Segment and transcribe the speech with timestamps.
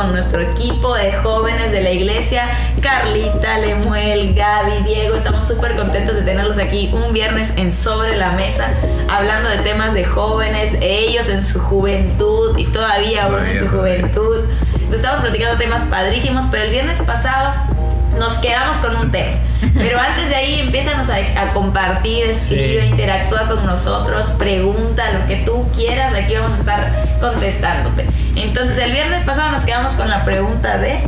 [0.00, 2.48] con nuestro equipo de jóvenes de la iglesia.
[2.80, 5.14] Carlita, Lemuel, Gaby, Diego.
[5.14, 8.70] Estamos súper contentos de tenerlos aquí un viernes en Sobre la Mesa,
[9.10, 14.44] hablando de temas de jóvenes, ellos en su juventud y todavía aún en su juventud.
[14.90, 17.52] Estamos platicando temas padrísimos, pero el viernes pasado
[18.18, 19.36] nos quedamos con un tema.
[19.74, 25.36] Pero antes de ahí, empiezanos a, a compartir, escribe, interactúa con nosotros, pregunta lo que
[25.36, 28.06] tú quieras, aquí vamos a estar contestándote.
[28.42, 30.98] Entonces, el viernes pasado nos quedamos con la pregunta de...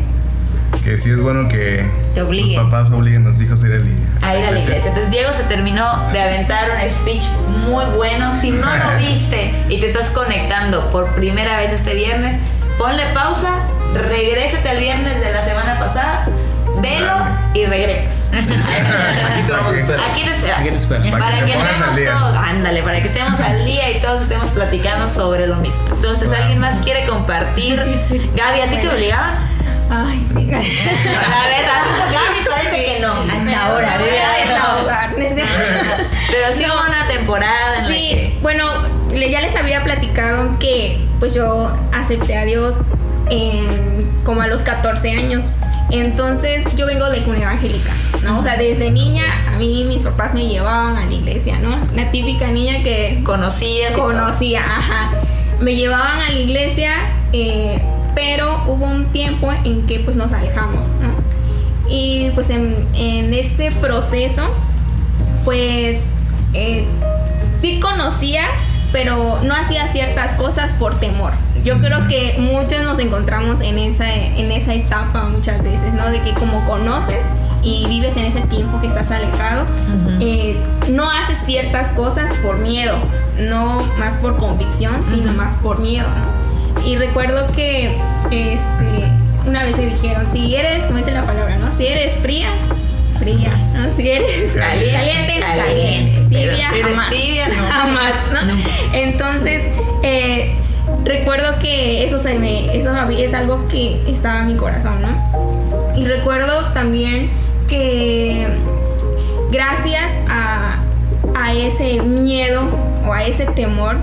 [0.85, 2.57] Que sí es bueno que Te obliguen.
[2.57, 3.85] los papás obliguen a los hijos a ir a la
[4.29, 4.89] a ir a la iglesia.
[4.89, 7.23] Entonces Diego se terminó de aventar un speech
[7.69, 8.33] muy bueno.
[8.41, 12.37] Si no lo viste y te estás conectando por primera vez este viernes,
[12.79, 13.51] ponle pausa,
[13.95, 16.27] regrésate al viernes de la semana pasada,
[16.80, 17.15] velo
[17.55, 18.21] y regresas.
[18.33, 20.11] Aquí te vamos a esperar.
[20.11, 20.59] Aquí te espera.
[20.59, 21.01] Aquí te espera.
[21.11, 22.13] Para, Para que que estemos al día.
[22.13, 25.83] todos, ándale, para que estemos al día y todos estemos platicando sobre lo mismo.
[25.95, 27.79] Entonces, ¿alguien más quiere compartir?
[28.35, 29.35] Gaby, ¿a ti te obligaban?
[29.91, 30.47] Ay, sí.
[30.47, 33.13] La verdad, Gaby parece que no.
[33.13, 34.55] Hasta ahora, Gaby voy a no.
[34.55, 35.15] desahogar.
[35.15, 38.39] Pero sí hubo una temporada en la Sí, que...
[38.41, 38.65] bueno,
[39.11, 42.74] ya les había platicado que pues yo acepté a Dios
[43.29, 45.46] en- como a los 14 años.
[45.91, 48.41] Entonces yo vengo de cuna evangélica, ¿no?
[48.41, 51.77] O sea, desde niña a mí mis papás me llevaban a la iglesia, ¿no?
[51.95, 55.11] La típica niña que conocías conocía, ajá.
[55.61, 56.93] Me llevaban a la iglesia,
[57.33, 57.83] eh,
[58.15, 61.13] pero hubo un tiempo en que pues nos alejamos, ¿no?
[61.89, 64.43] Y pues en, en ese proceso,
[65.44, 66.12] pues
[66.55, 66.84] eh,
[67.61, 68.44] sí conocía,
[68.93, 71.33] pero no hacía ciertas cosas por temor.
[71.65, 76.11] Yo creo que muchos nos encontramos en esa, en esa etapa muchas veces, ¿no?
[76.11, 77.23] De que como conoces
[77.62, 79.65] y vives en ese tiempo que estás alejado,
[80.21, 80.56] eh,
[80.91, 82.97] no haces ciertas cosas por miedo,
[83.39, 86.84] no más por convicción, sino más por miedo, ¿no?
[86.84, 87.97] Y recuerdo que
[88.31, 89.09] este,
[89.47, 91.71] una vez se dijeron, si eres, como dice la palabra, ¿no?
[91.71, 92.49] Si eres fría,
[93.21, 93.89] fría, ¿no?
[93.93, 94.93] Si eres Caliente.
[94.93, 95.62] caliente, Caliente.
[95.62, 97.55] caliente, tibia, si eres jamás, tibia, no.
[97.71, 98.62] jamás, ¿no?
[98.93, 99.62] Entonces,
[100.03, 100.56] eh,
[101.05, 105.97] recuerdo que eso, se me, eso es algo que estaba en mi corazón, ¿no?
[105.97, 107.31] Y recuerdo también
[107.69, 108.47] que
[109.51, 110.79] gracias a,
[111.35, 112.62] a ese miedo
[113.07, 113.97] o a ese temor,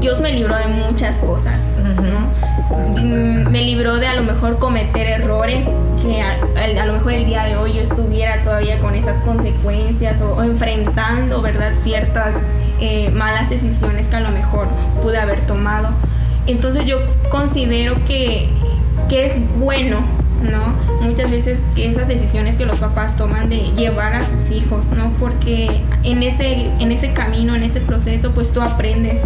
[0.00, 2.96] Dios me libró de muchas cosas, ¿no?
[3.00, 5.66] Mm, Me libró de a lo mejor cometer errores
[6.02, 9.18] que a, a- a lo mejor el día de hoy yo estuviera todavía con esas
[9.18, 11.72] consecuencias o, o enfrentando, ¿verdad?
[11.82, 12.34] Ciertas
[12.80, 14.66] eh, malas decisiones que a lo mejor
[15.02, 15.90] pude haber tomado.
[16.46, 16.98] Entonces yo
[17.30, 18.48] considero que,
[19.08, 19.98] que es bueno,
[20.42, 20.74] ¿no?
[21.04, 25.10] Muchas veces esas decisiones que los papás toman de llevar a sus hijos, ¿no?
[25.18, 25.68] Porque
[26.04, 29.22] en ese, en ese camino, en ese proceso, pues tú aprendes,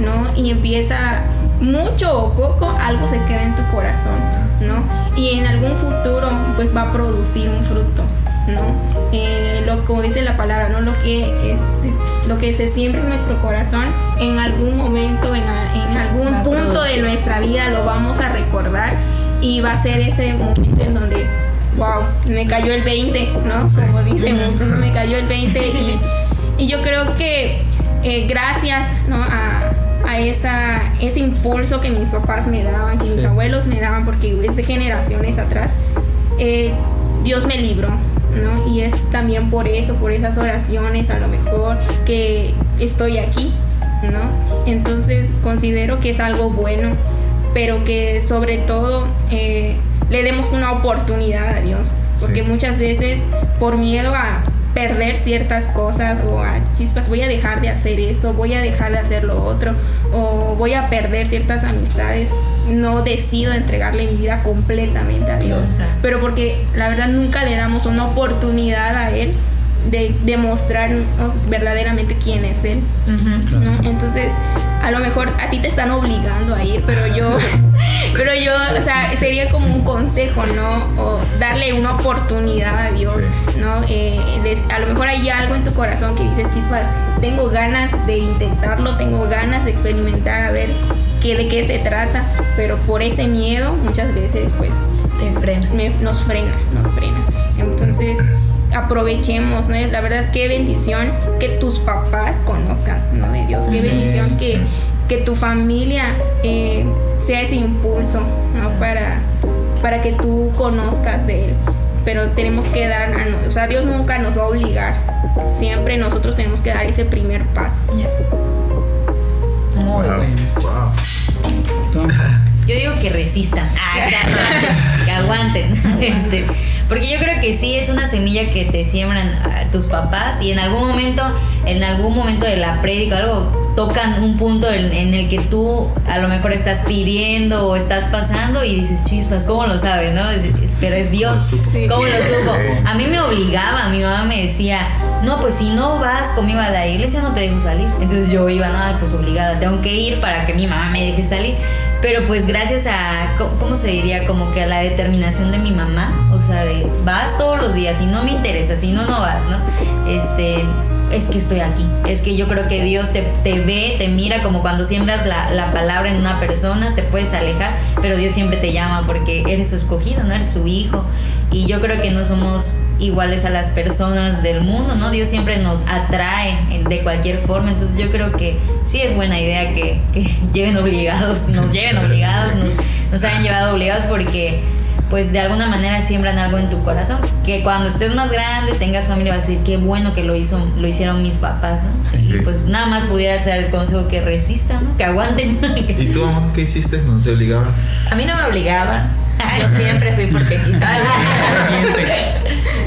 [0.00, 0.26] ¿no?
[0.36, 1.22] Y empieza
[1.60, 4.18] mucho o poco, algo se queda en tu corazón,
[4.60, 4.82] ¿no?
[5.16, 8.02] Y en algún futuro, pues va a producir un fruto,
[8.48, 8.60] ¿no?
[9.12, 10.80] Eh, lo como dice la palabra, ¿no?
[10.80, 11.60] Lo que es-
[12.28, 13.84] lo que se siembra en nuestro corazón,
[14.18, 18.94] en algún momento, en, a- en algún punto de nuestra vida lo vamos a recordar
[19.40, 21.26] y va a ser ese momento en donde,
[21.76, 23.66] wow, me cayó el 20, ¿no?
[23.86, 25.98] Como dicen muchos, me cayó el 20 y,
[26.58, 27.62] y yo creo que
[28.02, 29.16] eh, gracias, ¿no?
[29.22, 29.60] A,
[30.06, 34.34] a esa, ese impulso que mis papás me daban, que mis abuelos me daban, porque
[34.46, 35.74] es de generaciones atrás,
[36.38, 36.72] eh,
[37.22, 37.88] Dios me libró,
[38.42, 38.66] ¿no?
[38.72, 43.52] Y es también por eso, por esas oraciones a lo mejor que estoy aquí,
[44.02, 44.64] ¿no?
[44.66, 46.90] Entonces considero que es algo bueno,
[47.52, 49.76] pero que sobre todo eh,
[50.10, 52.48] le demos una oportunidad a Dios, porque Sí.
[52.48, 53.20] muchas veces
[53.58, 54.42] por miedo a
[54.74, 58.90] perder ciertas cosas o a chispas, voy a dejar de hacer esto, voy a dejar
[58.92, 59.72] de hacer lo otro,
[60.12, 62.28] o voy a perder ciertas amistades,
[62.68, 65.64] no decido entregarle mi vida completamente a Dios,
[66.02, 69.34] pero porque la verdad nunca le damos una oportunidad a Él
[69.90, 71.04] de demostrarnos
[71.48, 72.80] verdaderamente quién es Él.
[73.84, 74.32] Entonces,
[74.84, 77.36] a lo mejor a ti te están obligando a ir, pero yo,
[78.14, 81.02] pero yo, o sea, sería como un consejo, ¿no?
[81.02, 83.58] O darle una oportunidad a Dios, Sí.
[83.60, 83.82] ¿no?
[83.88, 84.20] Eh,
[84.72, 86.82] a lo mejor hay algo en tu corazón que dices, chispas,
[87.20, 90.68] tengo ganas de intentarlo, tengo ganas de experimentar a ver
[91.22, 92.22] qué, de qué se trata,
[92.56, 94.70] pero por ese miedo muchas veces, pues,
[95.18, 95.68] Te frena.
[95.72, 97.18] me- nos frena, nos frena.
[97.56, 98.18] Entonces,
[98.74, 99.76] aprovechemos, ¿no?
[99.76, 103.30] La verdad, qué bendición que tus papás conozcan, ¿no?
[103.32, 104.60] De Dios, qué Sí, bendición que, sí.
[105.08, 106.06] que tu familia
[106.42, 106.84] eh,
[107.18, 108.20] sea ese impulso,
[108.60, 108.70] ¿no?
[108.80, 109.20] Para,
[109.82, 111.54] para que tú conozcas de Él.
[112.04, 114.94] Pero tenemos que dar, a no- o sea, Dios nunca nos va a obligar
[115.58, 117.78] Siempre nosotros tenemos que dar ese primer paso.
[117.92, 118.04] Muy
[119.84, 120.02] Wow.
[120.02, 120.34] bueno.
[120.60, 120.90] Wow.
[121.92, 122.08] Tú,
[122.66, 124.06] Yo digo que resistan, Ah,
[125.04, 126.02] que aguanten, que aguanten.
[126.02, 126.46] Este,
[126.88, 130.52] porque yo creo que sí es una semilla que te siembran a tus papás y
[130.52, 131.22] en algún momento,
[131.66, 135.40] en algún momento de la prédica o algo tocan un punto en, en el que
[135.40, 140.14] tú a lo mejor estás pidiendo o estás pasando y dices, chispas, ¿cómo lo sabes?
[140.14, 140.22] no?
[140.80, 141.40] Pero es Dios.
[141.72, 141.86] Sí.
[141.88, 142.52] ¿cómo lo supo?
[142.86, 144.86] A mí me obligaba, mi mamá me decía,
[145.22, 147.88] no, pues si no vas conmigo a la iglesia no te dejo salir.
[148.00, 151.24] Entonces yo iba, no, pues obligada, tengo que ir para que mi mamá me deje
[151.24, 151.54] salir.
[152.04, 154.26] Pero pues gracias a, ¿cómo- ¿cómo se diría?
[154.26, 157.98] Como que a la determinación de mi mamá, o sea, de vas todos los días
[158.02, 159.56] y no me interesa, si no, no vas, ¿no?
[160.06, 160.56] Este,
[161.10, 161.86] es que estoy aquí.
[162.06, 165.50] Es que yo creo que Dios te, te ve, te mira como cuando siembras la,
[165.52, 169.70] la palabra en una persona, te puedes alejar, pero Dios siempre te llama porque eres
[169.70, 170.34] su escogido, ¿no?
[170.34, 171.06] Eres su hijo.
[171.50, 175.10] Y yo creo que no somos iguales a las personas del mundo, ¿no?
[175.10, 176.58] Dios siempre nos atrae
[176.88, 177.70] de cualquier forma.
[177.70, 182.54] Entonces yo creo que sí es buena idea que, que lleven obligados, nos lleven obligados,
[182.54, 182.72] nos,
[183.10, 184.60] nos hayan llevado obligados porque
[185.10, 187.18] pues de alguna manera siembran algo en tu corazón.
[187.44, 190.66] Que cuando estés más grande, tengas familia, vas a decir, qué bueno que lo, hizo,
[190.76, 191.90] lo hicieron mis papás, ¿no?
[192.10, 192.36] Sí.
[192.36, 194.96] Y pues nada más pudiera ser el consejo que resistan, ¿no?
[194.96, 195.58] Que aguanten.
[195.98, 196.98] ¿Y tú, amor, qué hiciste?
[196.98, 197.68] ¿No te obligaban?
[198.10, 199.24] A mí no me obligaban.
[199.60, 200.78] Yo siempre fui porque quise.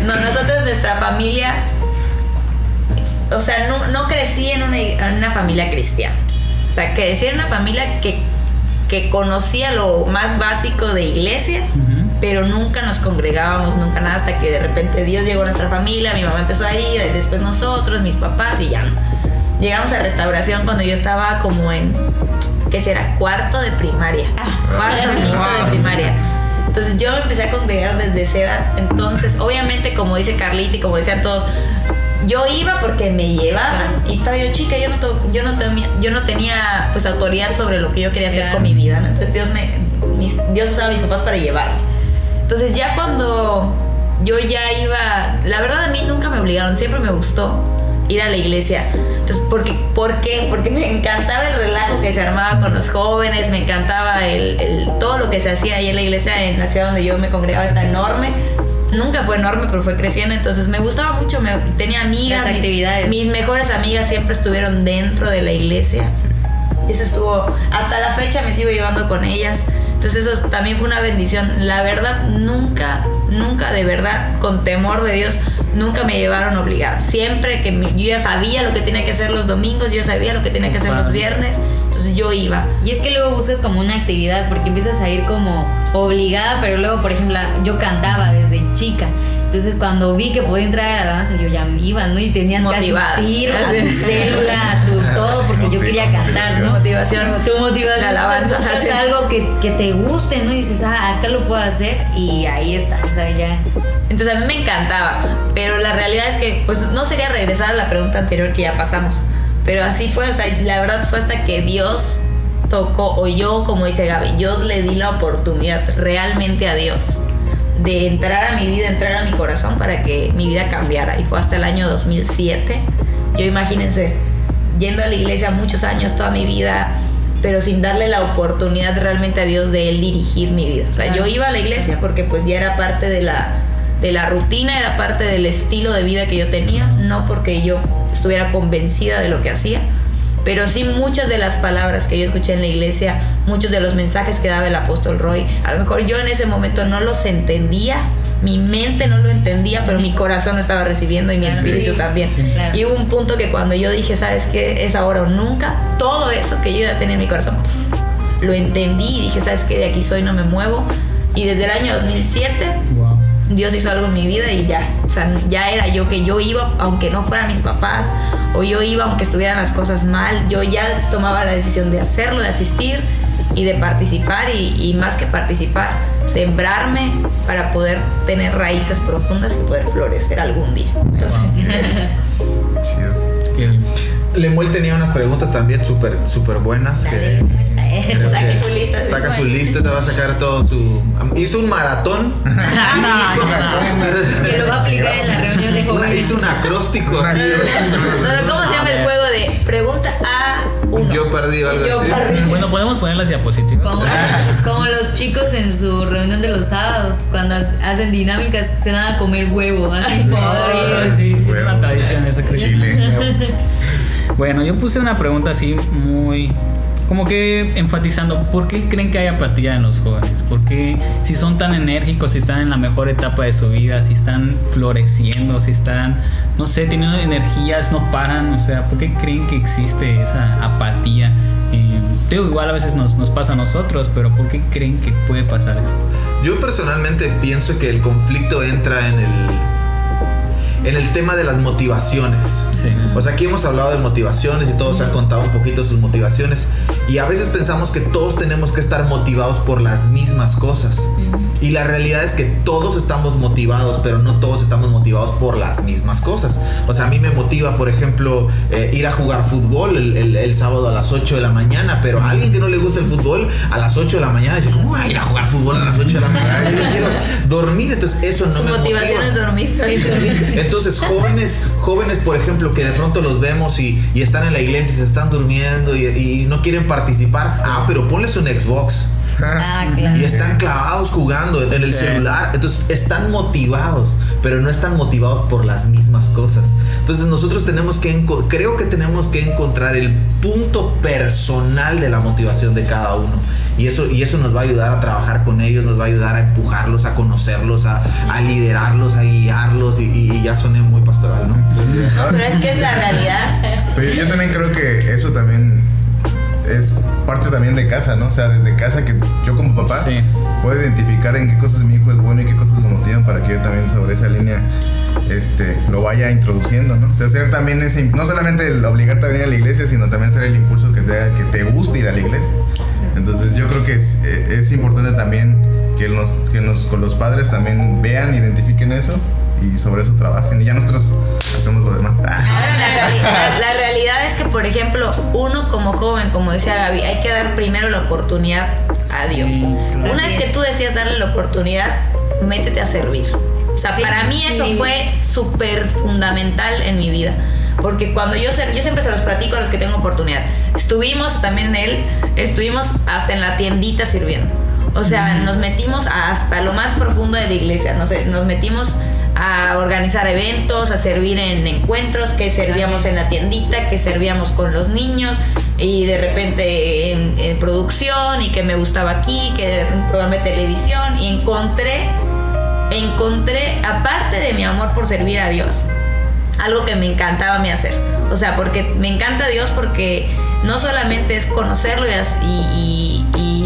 [0.06, 1.54] no, nosotros, nuestra familia,
[3.32, 6.16] o sea, no, no crecí en una, en una familia cristiana.
[6.72, 8.18] O sea, crecí en una familia que,
[8.88, 11.62] que conocía lo más básico de iglesia,
[12.22, 16.14] pero nunca nos congregábamos, nunca nada, hasta que de repente Dios llegó a nuestra familia,
[16.14, 18.92] mi mamá empezó a ir, después nosotros, mis papás, y ya no.
[19.60, 21.94] Llegamos a restauración cuando yo estaba como en,
[22.72, 23.16] ¿qué será?
[23.18, 24.28] Cuarto de primaria.
[24.76, 26.14] Cuarto, quinto de primaria.
[26.68, 28.60] Entonces yo me empecé a congregar desde esa edad.
[28.78, 31.44] Entonces, obviamente, como dice Carlita y como decían todos,
[32.28, 34.04] yo iba porque me llevaban.
[34.08, 37.56] Y estaba yo chica, yo no, to- yo no, tenía, yo no tenía pues autoridad
[37.56, 38.56] sobre lo que yo quería hacer Claro.
[38.58, 39.00] con mi vida.
[39.00, 39.08] ¿no?
[39.08, 39.72] Entonces Dios, me,
[40.18, 41.87] mis- Dios usaba a mis papás para llevarme.
[42.48, 43.74] Entonces ya cuando
[44.24, 47.62] yo ya iba, la verdad a mí nunca me obligaron, siempre me gustó
[48.08, 48.86] ir a la iglesia.
[48.94, 49.74] Entonces, ¿por qué?
[49.94, 50.48] ¿Por qué?
[50.50, 54.90] Porque me encantaba el relajo que se armaba con los jóvenes, me encantaba el, el-
[54.98, 57.28] todo lo que se hacía ahí en la iglesia, en la ciudad donde yo me
[57.30, 58.32] congregaba, está enorme.
[58.94, 62.46] Nunca fue enorme, pero fue creciendo, entonces me gustaba mucho, me, tenía amigas.
[62.46, 63.10] Las actividades.
[63.10, 66.04] mis mejores amigas siempre estuvieron dentro de la iglesia.
[66.88, 69.66] Eso estuvo, hasta la fecha me sigo llevando con ellas.
[69.98, 71.52] Entonces eso también fue una bendición.
[71.68, 75.36] La verdad, nunca, nunca de verdad, con temor de Dios,
[75.76, 77.00] nunca me llevaron obligada.
[77.00, 80.34] Siempre que mi- yo ya sabía lo que tenía que hacer los domingos, yo sabía
[80.34, 81.58] lo que tenía que hacer los viernes,
[81.88, 82.68] entonces yo iba.
[82.86, 86.78] Y es que luego buscas como una actividad porque empiezas a ir como obligada, pero
[86.78, 89.08] luego, por ejemplo, yo cantaba desde chica.
[89.48, 92.20] Entonces, cuando vi que podía entrar a la alabanza, yo ya me iba, ¿no?
[92.20, 93.16] Y tenías Motivada.
[93.16, 96.72] que asistir a tu célula, a tu todo, porque yo quería cantar, ¿no?
[96.72, 97.46] Motivación.
[97.46, 98.02] Tu motivación.
[98.02, 98.58] La alabanza.
[98.58, 100.52] Buscas algo que, que te guste, ¿no?
[100.52, 101.98] Y dices, ah, acá lo puedo hacer.
[102.18, 103.58] Y ahí está, o sea, ya.
[104.10, 107.74] Entonces a mí me encantaba, pero la realidad es que pues no sería regresar a
[107.74, 109.20] la pregunta anterior que ya pasamos,
[109.66, 112.22] pero así fue, o sea, la verdad fue hasta que Dios
[112.70, 117.00] tocó, o yo, como dice Gaby, yo le di la oportunidad realmente a Dios
[117.84, 121.20] de entrar a mi vida, entrar a mi corazón para que mi vida cambiara.
[121.20, 122.80] Y fue hasta el año 2007.
[123.38, 124.14] Yo imagínense,
[124.80, 126.94] yendo a la iglesia muchos años, toda mi vida,
[127.42, 130.86] pero sin darle la oportunidad realmente a Dios de Él dirigir mi vida.
[130.90, 133.54] O sea, yo iba a la iglesia porque pues ya era parte de la,
[134.02, 137.80] de la rutina, era parte del estilo de vida que yo tenía, no porque yo
[138.12, 139.82] estuviera convencida de lo que hacía.
[140.48, 143.96] Pero sí muchas de las palabras que yo escuché en la iglesia, muchos de los
[143.96, 147.26] mensajes que daba el apóstol Roy, a lo mejor yo en ese momento no los
[147.26, 147.98] entendía,
[148.42, 151.98] mi mente no lo entendía, pero mi corazón lo estaba recibiendo y mi espíritu sí.
[151.98, 152.30] también.
[152.30, 152.50] Sí.
[152.76, 154.86] Y hubo un punto que cuando yo dije, ¿sabes qué?
[154.86, 157.58] Es ahora o nunca, todo eso que yo ya tenía en mi corazón,
[158.40, 159.80] lo entendí y dije, ¿sabes qué?
[159.80, 160.88] De aquí soy, no me muevo.
[161.36, 163.07] Y desde el año 2007 Wow.
[163.50, 164.90] Dios hizo algo en mi vida y ya.
[165.06, 168.08] O sea, ya era yo que yo iba, aunque no fueran mis papás,
[168.54, 172.42] o yo iba aunque estuvieran las cosas mal, yo ya tomaba la decisión de hacerlo,
[172.42, 173.00] de asistir
[173.56, 175.92] y de participar y, y más que participar,
[176.32, 177.12] sembrarme
[177.46, 180.92] para poder tener raíces profundas y poder florecer algún día.
[182.84, 183.28] Chido.
[184.38, 187.02] Lemuel tenía unas preguntas también súper súper buenas.
[187.06, 187.44] Que
[188.08, 189.04] creo Saque que su lista.
[189.04, 191.02] Saca su lista, te va a sacar todo su.
[191.36, 192.34] Hizo un maratón.
[194.50, 196.16] Que lo va a aplicar en la reunión de Una- jóvenes.
[196.26, 200.10] hizo un acróstico ¿Cómo se llama el juego de pregunta
[200.92, 201.12] A1?
[201.12, 202.12] Yo perdí o algo Yo así.
[202.12, 202.42] perdí.
[202.50, 203.86] Bueno, podemos poner las diapositivas.
[203.86, 204.04] Como,
[204.64, 209.18] como los chicos en su reunión de los sábados, cuando hacen dinámicas, se dan a
[209.18, 213.14] comer huevo, así como Ay, sí, es una tradición eso que Chile.
[214.38, 216.52] Bueno, yo puse una pregunta así muy
[217.08, 220.44] como que enfatizando, ¿por qué creen que hay apatía en los jóvenes?
[220.44, 224.04] ¿Por qué si son tan enérgicos, si están en la mejor etapa de su vida,
[224.04, 226.18] si están floreciendo, si están,
[226.58, 228.54] no sé, teniendo energías, no paran?
[228.54, 231.32] O sea, ¿por qué creen que existe esa apatía?
[231.72, 235.14] Eh, digo, igual a veces nos, nos pasa a nosotros, pero ¿por qué creen que
[235.28, 235.94] puede pasar eso?
[236.44, 239.77] Yo personalmente pienso que el conflicto entra en el
[240.88, 242.48] en el tema de las motivaciones.
[242.74, 242.90] Sí.
[243.16, 246.66] O sea, aquí hemos hablado de motivaciones y todos han contado un poquito sus motivaciones.
[247.10, 251.02] Y a veces pensamos que todos tenemos que estar motivados por las mismas cosas.
[251.62, 255.84] Y la realidad es que todos estamos motivados, pero no todos estamos motivados por las
[255.84, 256.60] mismas cosas.
[256.88, 260.36] O sea, a mí me motiva, por ejemplo, eh, ir a jugar fútbol el, el-
[260.36, 263.00] el sábado a las 8 de la mañana, pero a alguien que no le gusta
[263.00, 265.48] el fútbol a las 8 de la mañana dice, ¿cómo voy a ir a jugar
[265.48, 266.70] fútbol a las 8 de la mañana?
[266.70, 267.08] Yo quiero
[267.50, 269.28] dormir, entonces eso no Su me motivación motiva.
[269.28, 269.82] es dormir.
[269.88, 270.56] es dormir.
[270.78, 274.94] Entonces, jóvenes, jóvenes, por ejemplo, que de pronto los vemos y, están en la iglesia
[274.94, 277.50] y se están durmiendo y, y no quieren participar.
[277.64, 279.08] Ah, pero ponles un Xbox.
[279.44, 280.18] Ah, claro.
[280.18, 282.06] Y están clavados jugando en el Sí.
[282.06, 282.52] celular.
[282.54, 286.72] Entonces, están motivados, pero no están motivados por las mismas cosas.
[287.00, 292.74] Entonces, nosotros tenemos que, creo que tenemos que encontrar el punto personal de la motivación
[292.76, 293.34] de cada uno.
[293.78, 296.08] Y eso, y eso nos va a ayudar a trabajar con ellos, nos va a
[296.08, 298.02] ayudar a empujarlos, a conocerlos, a,
[298.32, 300.00] a liderarlos, a guiarlos.
[300.00, 301.56] Y, y ya soné muy pastoral, ¿no?
[301.58, 303.62] No, pero es que es la realidad.
[303.96, 305.84] Pero yo también creo que eso también
[306.70, 306.94] es
[307.26, 308.28] parte también de casa, ¿no?
[308.28, 310.20] O sea, desde casa que yo como papá Sí.
[310.62, 313.42] puedo identificar en qué cosas mi hijo es bueno y qué cosas lo motivan para
[313.44, 314.62] que yo también sobre esa línea
[315.30, 317.12] este, lo vaya introduciendo, ¿no?
[317.12, 320.10] O sea, ser también ese, no solamente el obligarte a venir a la iglesia, sino
[320.10, 322.52] también ser el impulso que te que te guste ir a la iglesia.
[323.16, 325.58] Entonces yo creo que es, eh, es importante también
[325.98, 329.20] que, nos, que nos, con los padres también vean, identifiquen eso
[329.62, 330.62] y sobre eso trabajen.
[330.62, 331.14] Y ya nosotros
[331.60, 332.14] hacemos lo demás.
[332.26, 332.44] Ah.
[332.78, 337.20] La, la- la realidad es que, por ejemplo, uno como joven, como decía Gaby, hay
[337.22, 338.70] que dar primero la oportunidad
[339.14, 339.52] a Dios.
[339.52, 341.98] Una vez que tú decías darle la oportunidad,
[342.44, 343.26] métete a servir.
[343.74, 344.76] O sea, Sí, para mí eso sí.
[344.78, 347.34] fue súper fundamental en mi vida.
[347.82, 350.42] Porque cuando yo, ser- yo siempre se los platico a los que tengo oportunidad.
[350.76, 354.52] Estuvimos también en él, estuvimos hasta en la tiendita sirviendo.
[354.96, 357.94] O sea, nos metimos hasta lo más profundo de la iglesia.
[357.94, 358.96] Nos, nos metimos
[359.40, 364.74] a organizar eventos, a servir en encuentros, que servíamos en la tiendita, que servíamos con
[364.74, 365.38] los niños
[365.78, 369.68] y de repente en, producción y que me gustaba aquí, que
[370.32, 372.10] de televisión y encontré,
[372.92, 375.76] encontré, aparte de mi amor por servir a Dios,
[376.64, 377.94] algo que me encantaba a mí hacer.
[378.32, 380.28] O sea, porque me encanta Dios porque
[380.64, 382.08] no solamente es conocerlo
[382.44, 383.57] y- y- y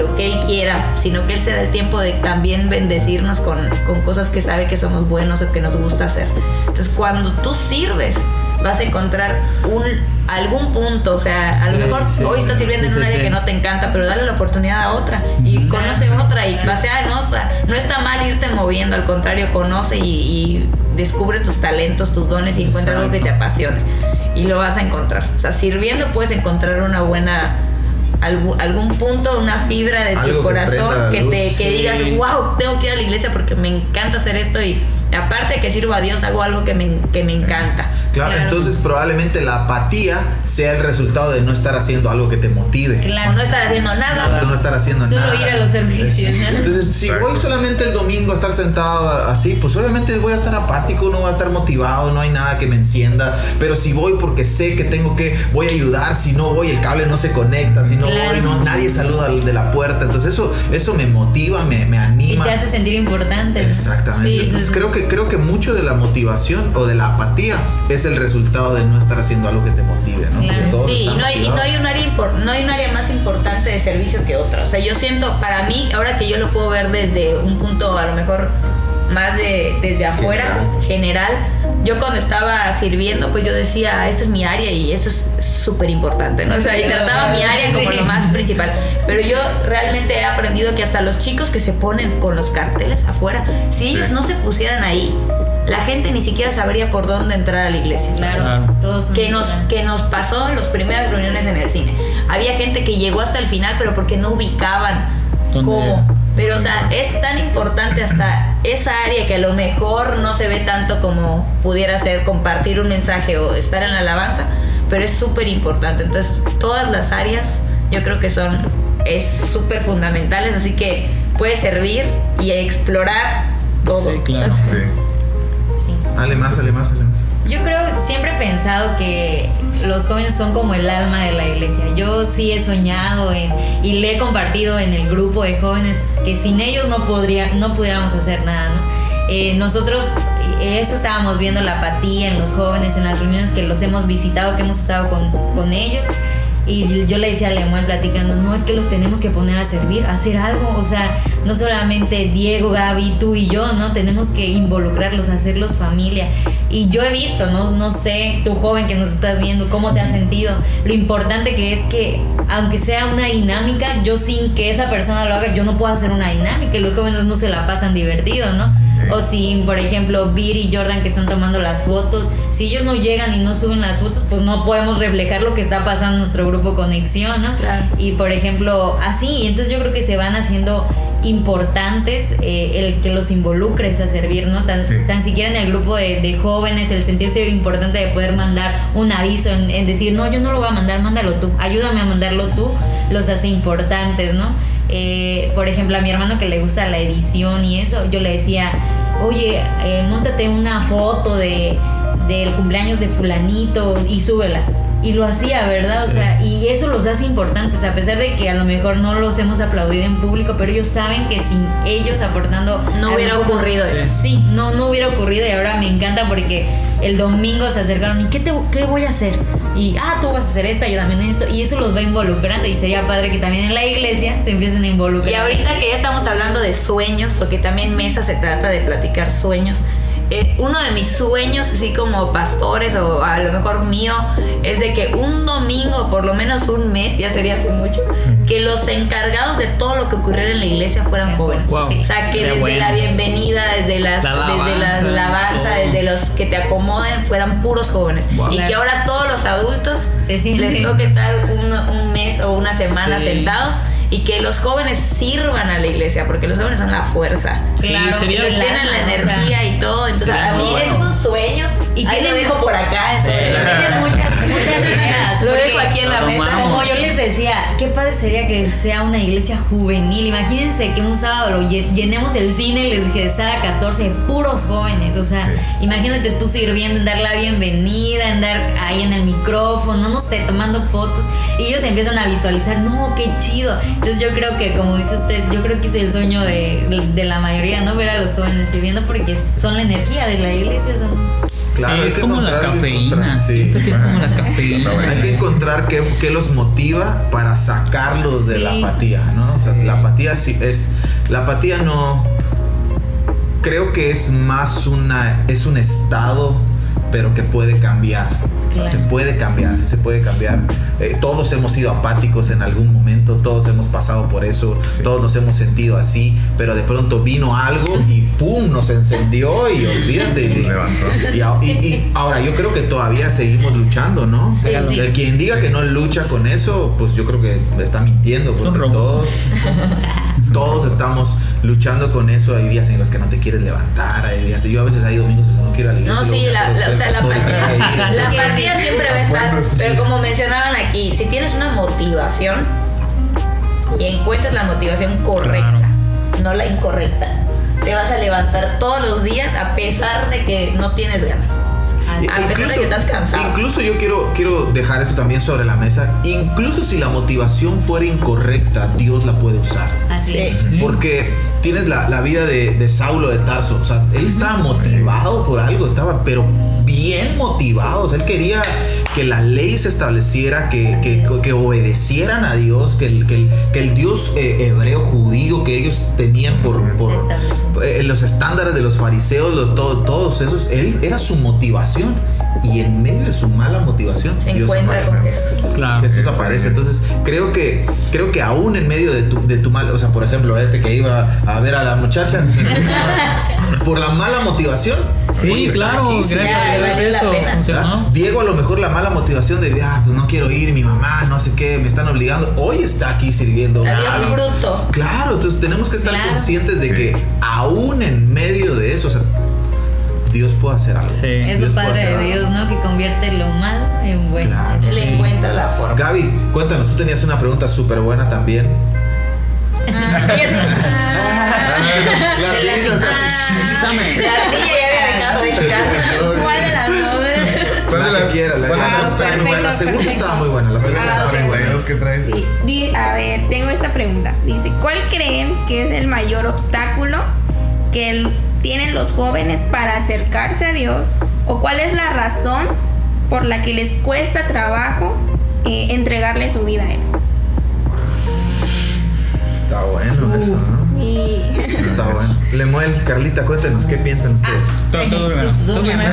[0.00, 3.58] lo que Él quiera, sino que Él se da el tiempo de también bendecirnos con,
[3.86, 6.26] con cosas que sabe que somos buenos o que nos gusta hacer.
[6.66, 8.16] Entonces, cuando tú sirves,
[8.62, 9.82] vas a encontrar un,
[10.28, 11.14] algún punto.
[11.14, 13.18] O sea, a lo Sí, mejor sí, hoy estás sirviendo sí, en un sí, área
[13.18, 13.24] sí.
[13.24, 17.02] que no te encanta, pero dale la oportunidad a otra y conoce otra y pasea
[17.04, 17.50] en otra.
[17.66, 22.58] No está mal irte moviendo, al contrario, conoce y, y descubre tus talentos, tus dones
[22.58, 23.80] y encuentra algo que te apasione.
[24.34, 25.28] Y lo vas a encontrar.
[25.34, 27.56] O sea, sirviendo puedes encontrar una buena.
[28.20, 31.68] Algún, algún punto, una fibra de Algo tu corazón que, luz, te, que sí.
[31.68, 34.80] digas, wow, tengo que ir a la iglesia porque me encanta hacer esto y
[35.16, 37.86] aparte de que sirvo a Dios, hago algo que me, que me encanta.
[38.12, 42.48] Claro, entonces probablemente la apatía sea el resultado de no estar haciendo algo que te
[42.48, 43.00] motive.
[43.00, 44.40] Claro, no estar haciendo nada.
[44.40, 45.36] De no estar haciendo Solo nada.
[45.36, 46.48] ir a los servicios, ¿no?
[46.58, 50.54] Entonces, si voy solamente el domingo a estar sentado así, pues obviamente voy a estar
[50.54, 53.38] apático, no voy a estar motivado, no hay nada que me encienda.
[53.58, 56.80] Pero si voy porque sé que tengo que, voy a ayudar, si no voy, el
[56.80, 58.30] cable no se conecta, si no Claro.
[58.32, 60.04] voy, no, nadie saluda al de la puerta.
[60.04, 62.44] Entonces, eso, eso me motiva, me, me Y anima.
[62.44, 63.62] te hace sentir importante.
[63.62, 64.28] Exactamente.
[64.30, 67.56] Sí, Entonces sí, creo que creo que mucho de la motivación o de la apatía
[67.88, 70.40] es el resultado de no estar haciendo algo que te motive, ¿no?
[70.40, 72.92] Claro, sí, y no, hay, y no, hay un área impor- no hay un área
[72.92, 74.62] más importante de servicio que otra.
[74.62, 77.96] O sea, yo siento, para mí, ahora que yo lo puedo ver desde un punto
[77.98, 78.48] a lo mejor
[79.10, 81.32] más de, desde afuera, general.
[81.84, 85.90] yo cuando estaba sirviendo, pues yo decía, esta es mi área y esto es súper
[85.90, 86.54] importante, ¿no?
[86.56, 88.70] O sea, y trataba mi área como lo más principal.
[89.06, 93.04] Pero yo realmente he aprendido que hasta los chicos que se ponen con los carteles
[93.06, 95.12] afuera, si ellos no se pusieran ahí,
[95.66, 98.12] la gente ni siquiera sabría por dónde entrar a la iglesia.
[98.16, 98.76] Claro, Claro.
[98.80, 101.94] todos que nos, que nos pasó en las primeras reuniones en el cine.
[102.28, 105.08] Había gente que llegó hasta el final, pero porque no ubicaban
[105.52, 106.06] cómo.
[106.36, 110.48] Pero, o sea, es tan importante hasta esa área que a lo mejor no se
[110.48, 114.44] ve tanto como pudiera ser compartir un mensaje o estar en la alabanza,
[114.88, 116.04] pero es súper importante.
[116.04, 118.58] Entonces, todas las áreas yo creo que son
[119.04, 122.04] es súper fundamentales, así que puede servir
[122.40, 123.44] y explorar
[123.84, 124.12] todo.
[124.12, 124.54] Sí, claro.
[124.54, 124.76] Sí.
[125.86, 125.92] Sí.
[126.16, 127.12] Ale más, ale más, ale más.
[127.48, 129.50] Yo creo, siempre he pensado que
[129.84, 131.84] los jóvenes son como el alma de la iglesia.
[131.96, 136.36] Yo sí he soñado en, y le he compartido en el grupo de jóvenes que
[136.36, 138.80] sin ellos no, podría, no pudiéramos hacer nada, ¿no?
[139.28, 140.04] Eh, nosotros,
[140.60, 144.06] eh, eso estábamos viendo la apatía en los jóvenes, en las reuniones que los hemos
[144.06, 146.04] visitado, que hemos estado con, con ellos.
[146.66, 149.64] Y yo le decía a Lemuel platicando, no es que los tenemos que poner a
[149.64, 150.76] servir, a hacer algo.
[150.76, 153.92] O sea, no solamente Diego, Gaby, tú y yo, ¿no?
[153.92, 156.28] Tenemos que involucrarlos, hacerlos familia.
[156.68, 160.00] Y yo he visto, no, no sé, tú joven que nos estás viendo, cómo te
[160.00, 160.54] has sentido.
[160.84, 165.34] Lo importante que es que, aunque sea una dinámica, yo sin que esa persona lo
[165.34, 166.76] haga, yo no puedo hacer una dinámica.
[166.76, 168.72] Y los jóvenes no se la pasan divertido, ¿no?
[169.12, 172.94] O si, por ejemplo, Vir y Jordan que están tomando las fotos, si ellos no
[172.94, 176.18] llegan y no suben las fotos, pues no podemos reflejar lo que está pasando en
[176.18, 177.56] nuestro grupo Conexión, ¿no?
[177.56, 177.86] Claro.
[177.98, 180.86] Y por ejemplo, así, y entonces yo creo que se van haciendo
[181.22, 184.64] importantes eh, el que los involucres a servir, ¿no?
[184.64, 184.94] Tan, Sí.
[185.06, 189.12] tan siquiera en el grupo de, de jóvenes, el sentirse importante de poder mandar un
[189.12, 192.04] aviso, en, en decir, no, yo no lo voy a mandar, mándalo tú, ayúdame a
[192.04, 192.70] mandarlo tú,
[193.10, 194.50] los hace importantes, ¿no?
[194.88, 198.32] Eh, por ejemplo, a mi hermano que le gusta la edición y eso, yo le
[198.32, 198.72] decía,
[199.22, 201.78] oye, eh, montate una foto de,
[202.28, 204.62] del cumpleaños de fulanito y súbela.
[205.02, 206.04] Y lo hacía, ¿verdad?
[206.04, 206.14] O Sí.
[206.16, 209.38] sea, y eso los hace importantes, a pesar de que a lo mejor no los
[209.38, 212.82] hemos aplaudido en público, pero ellos saben que sin ellos aportando...
[213.00, 214.04] No hubiera ocurrido eso.
[214.10, 216.66] Sí, no, no hubiera ocurrido y ahora me encanta porque
[217.02, 219.38] el domingo se acercaron y ¿qué, te, qué voy a hacer?
[219.76, 222.66] Y, ah, tú vas a hacer esto, yo también esto, y eso los va involucrando
[222.66, 225.30] y sería padre que también en la iglesia se empiecen a involucrar.
[225.30, 229.30] Y ahorita que ya estamos hablando de sueños, porque también Mesa se trata de platicar
[229.30, 229.78] sueños.
[230.30, 234.14] Eh, uno de mis sueños, así como pastores o a lo mejor mío,
[234.62, 238.00] es de que un domingo, por lo menos un mes, ya sería hace mucho,
[238.46, 241.66] que los encargados de todo lo que ocurriera en la iglesia fueran jóvenes.
[241.68, 241.88] Wow.
[241.88, 242.78] Sí, O sea, que desde bueno.
[242.78, 245.78] la bienvenida, desde, las, La desde la alabanza, alabanza, todo.
[245.86, 248.28] desde los que te acomoden, fueran puros jóvenes.
[248.36, 248.52] Wow.
[248.52, 250.54] Y que ahora todos los adultos Sí, sí.
[250.54, 253.24] les toque estar un, un mes o una semana Sí.
[253.24, 253.76] sentados
[254.10, 257.60] y que los jóvenes sirvan a la iglesia, porque los jóvenes son la fuerza.
[257.78, 260.06] Sí, Claro, sería Ellos tienen la o sea, energía y todo.
[260.08, 260.94] Entonces, sería a mí bueno.
[260.94, 261.68] es un sueño.
[261.94, 263.16] Y que lo dejo por acá.
[263.18, 263.22] en.
[263.24, 265.42] Tienen muchas, muchas ideas.
[265.42, 266.44] Lo dejo aquí en la mesa.
[266.62, 270.26] Como yo les decía, qué padre sería que sea una iglesia juvenil.
[270.26, 274.64] Imagínense que un sábado llenemos el cine y les dije de sala 14 de puros
[274.66, 275.16] jóvenes.
[275.16, 275.52] O sea, Sí.
[275.84, 280.40] imagínate tú sirviendo, en dar la bienvenida, en dar ahí en el micrófono, no sé,
[280.46, 281.26] tomando fotos.
[281.58, 283.78] Y ellos empiezan a visualizar, no, qué chido.
[283.82, 287.24] Entonces yo creo que, como dice usted, yo creo que es el sueño de, de
[287.24, 287.94] la mayoría, ¿no?
[287.96, 290.94] Ver a los jóvenes sirviendo porque son la energía de la iglesia.
[290.98, 291.49] Son...
[291.80, 293.16] Claro, sí, hay es que como la cafeína.
[293.16, 293.52] encontrar- sí.
[293.54, 294.90] Siento que es como la Está cafeína.
[294.92, 295.10] bueno.
[295.10, 299.54] Hay que encontrar qué, qué los motiva para sacarlos de la apatía, ¿no?
[299.54, 300.90] O sea, la apatía sí es.
[301.28, 302.24] La apatía no.
[303.62, 305.44] Creo que es más una.
[305.48, 306.56] es un estado,
[307.12, 308.28] pero que puede cambiar.
[308.72, 308.90] Claro.
[308.90, 310.60] se puede cambiar, sí se puede cambiar.
[311.00, 315.02] Eh, todos hemos sido apáticos en algún momento, todos hemos pasado por eso, Sí.
[315.02, 318.70] todos nos hemos sentido así, pero de pronto vino algo y ¡pum!
[318.70, 320.66] nos encendió y olvídate.
[321.62, 324.56] Y, y- y ahora yo creo que todavía seguimos luchando, ¿no?
[324.60, 324.98] Sí, sí.
[325.00, 328.54] El quien diga que no lucha con eso, pues yo creo que me está mintiendo.
[328.54, 329.26] Porque todos,
[330.52, 332.56] todos estamos luchando con eso.
[332.56, 334.62] Hay días en los que no te quieres levantar, hay días.
[334.64, 336.22] Yo a veces hay domingos que no quiero ir a la iglesia.
[336.22, 337.08] No, sí, la, la- o sea,
[338.28, 339.62] apatía siempre va a estar.
[339.78, 342.66] Pero como mencionaban aquí, si tienes una motivación
[343.98, 345.80] y encuentras la motivación correcta,
[346.42, 347.26] no la incorrecta,
[347.84, 351.50] te vas a levantar todos los días a pesar de que no tienes ganas.
[352.10, 353.48] A pesar de que estás cansado.
[353.50, 356.12] Incluso yo quiero, quiero dejar eso también sobre la mesa.
[356.24, 359.88] Incluso si la motivación fuera incorrecta, Dios la puede usar.
[360.20, 360.38] Así Sí.
[360.38, 360.62] es.
[360.62, 360.78] Sí.
[360.80, 361.30] Porque
[361.62, 363.78] tienes la, la vida de, de Saulo de Tarso.
[363.80, 366.44] O sea, él estaba motivado por algo, estaba, pero
[366.84, 368.02] bien motivado.
[368.04, 368.62] O sea, él quería
[369.14, 373.50] que la ley se estableciera, que, que, que obedecieran a Dios, que el, que el,
[373.72, 377.12] que el Dios eh, hebreo judío que ellos tenían por, por
[377.82, 382.14] eh, los estándares de los fariseos, los, todo- todos esos, él era su motivación.
[382.64, 385.06] Y en medio de su mala motivación, Se Dios aparece.
[385.08, 385.62] con Jesús.
[385.74, 386.00] Claro.
[386.02, 386.68] Jesús aparece.
[386.68, 390.08] Entonces, creo que creo que aún en medio de tu, de tu mal, o sea,
[390.08, 392.44] por ejemplo, este que iba a ver a la muchacha
[393.84, 394.98] por la mala motivación.
[395.34, 398.06] Sí, claro, gracias a la eso.
[398.12, 401.24] Diego a lo mejor la mala motivación de, ah, pues no quiero ir, mi mamá,
[401.28, 402.52] no sé qué, me están obligando.
[402.56, 403.82] Hoy está aquí sirviendo.
[403.84, 404.34] Salió Claro.
[404.34, 404.88] fruto.
[404.90, 406.30] Claro, entonces tenemos que estar Claro.
[406.32, 406.94] conscientes de Sí.
[406.94, 409.22] que aún en medio de eso, o sea,
[410.32, 411.10] Dios puede hacer algo.
[411.10, 411.26] Sí.
[411.26, 412.20] Es lo padre de algo.
[412.22, 412.68] Dios, ¿no?
[412.68, 414.50] Que convierte lo malo en bueno.
[414.50, 414.80] Claro.
[414.82, 414.88] Sí.
[414.88, 415.94] encuentro encuentra la forma.
[415.96, 418.68] Gaby, cuéntanos, tú tenías una pregunta súper buena también.
[419.92, 420.26] Ah.
[421.62, 421.78] Ah,
[422.40, 422.52] la-.
[422.52, 422.62] La
[425.18, 426.40] de.
[426.42, 426.98] ¿Cuál de las dos?
[427.88, 429.46] ¿Cuál de la las- que quiera, la, cuál de la- las dos está está muy
[429.46, 429.62] buena.
[429.62, 430.20] La segunda perfecto.
[430.20, 430.70] estaba muy buena.
[430.70, 431.66] La segunda Ah, estaba muy buena.
[431.72, 432.26] ¿Los que traes?
[432.66, 432.92] Sí.
[432.94, 434.34] A ver, tengo esta pregunta.
[434.46, 437.18] Dice, ¿cuál creen que es el mayor obstáculo
[437.92, 441.12] que el- tienen los jóvenes para acercarse a Dios?
[441.46, 442.68] ¿O cuál es la razón
[443.28, 445.16] por la que les cuesta trabajo
[445.64, 447.00] eh, entregarle su vida a Él?
[449.52, 450.79] Está bueno eso, ¿no?
[451.00, 452.36] Y Está bueno.
[452.52, 454.60] Lemuel, Carlita, cuéntenos, ¿qué piensan ustedes?
[454.92, 455.50] Todo, todo primero.
[455.66, 456.12] Tú, Tú mi primero.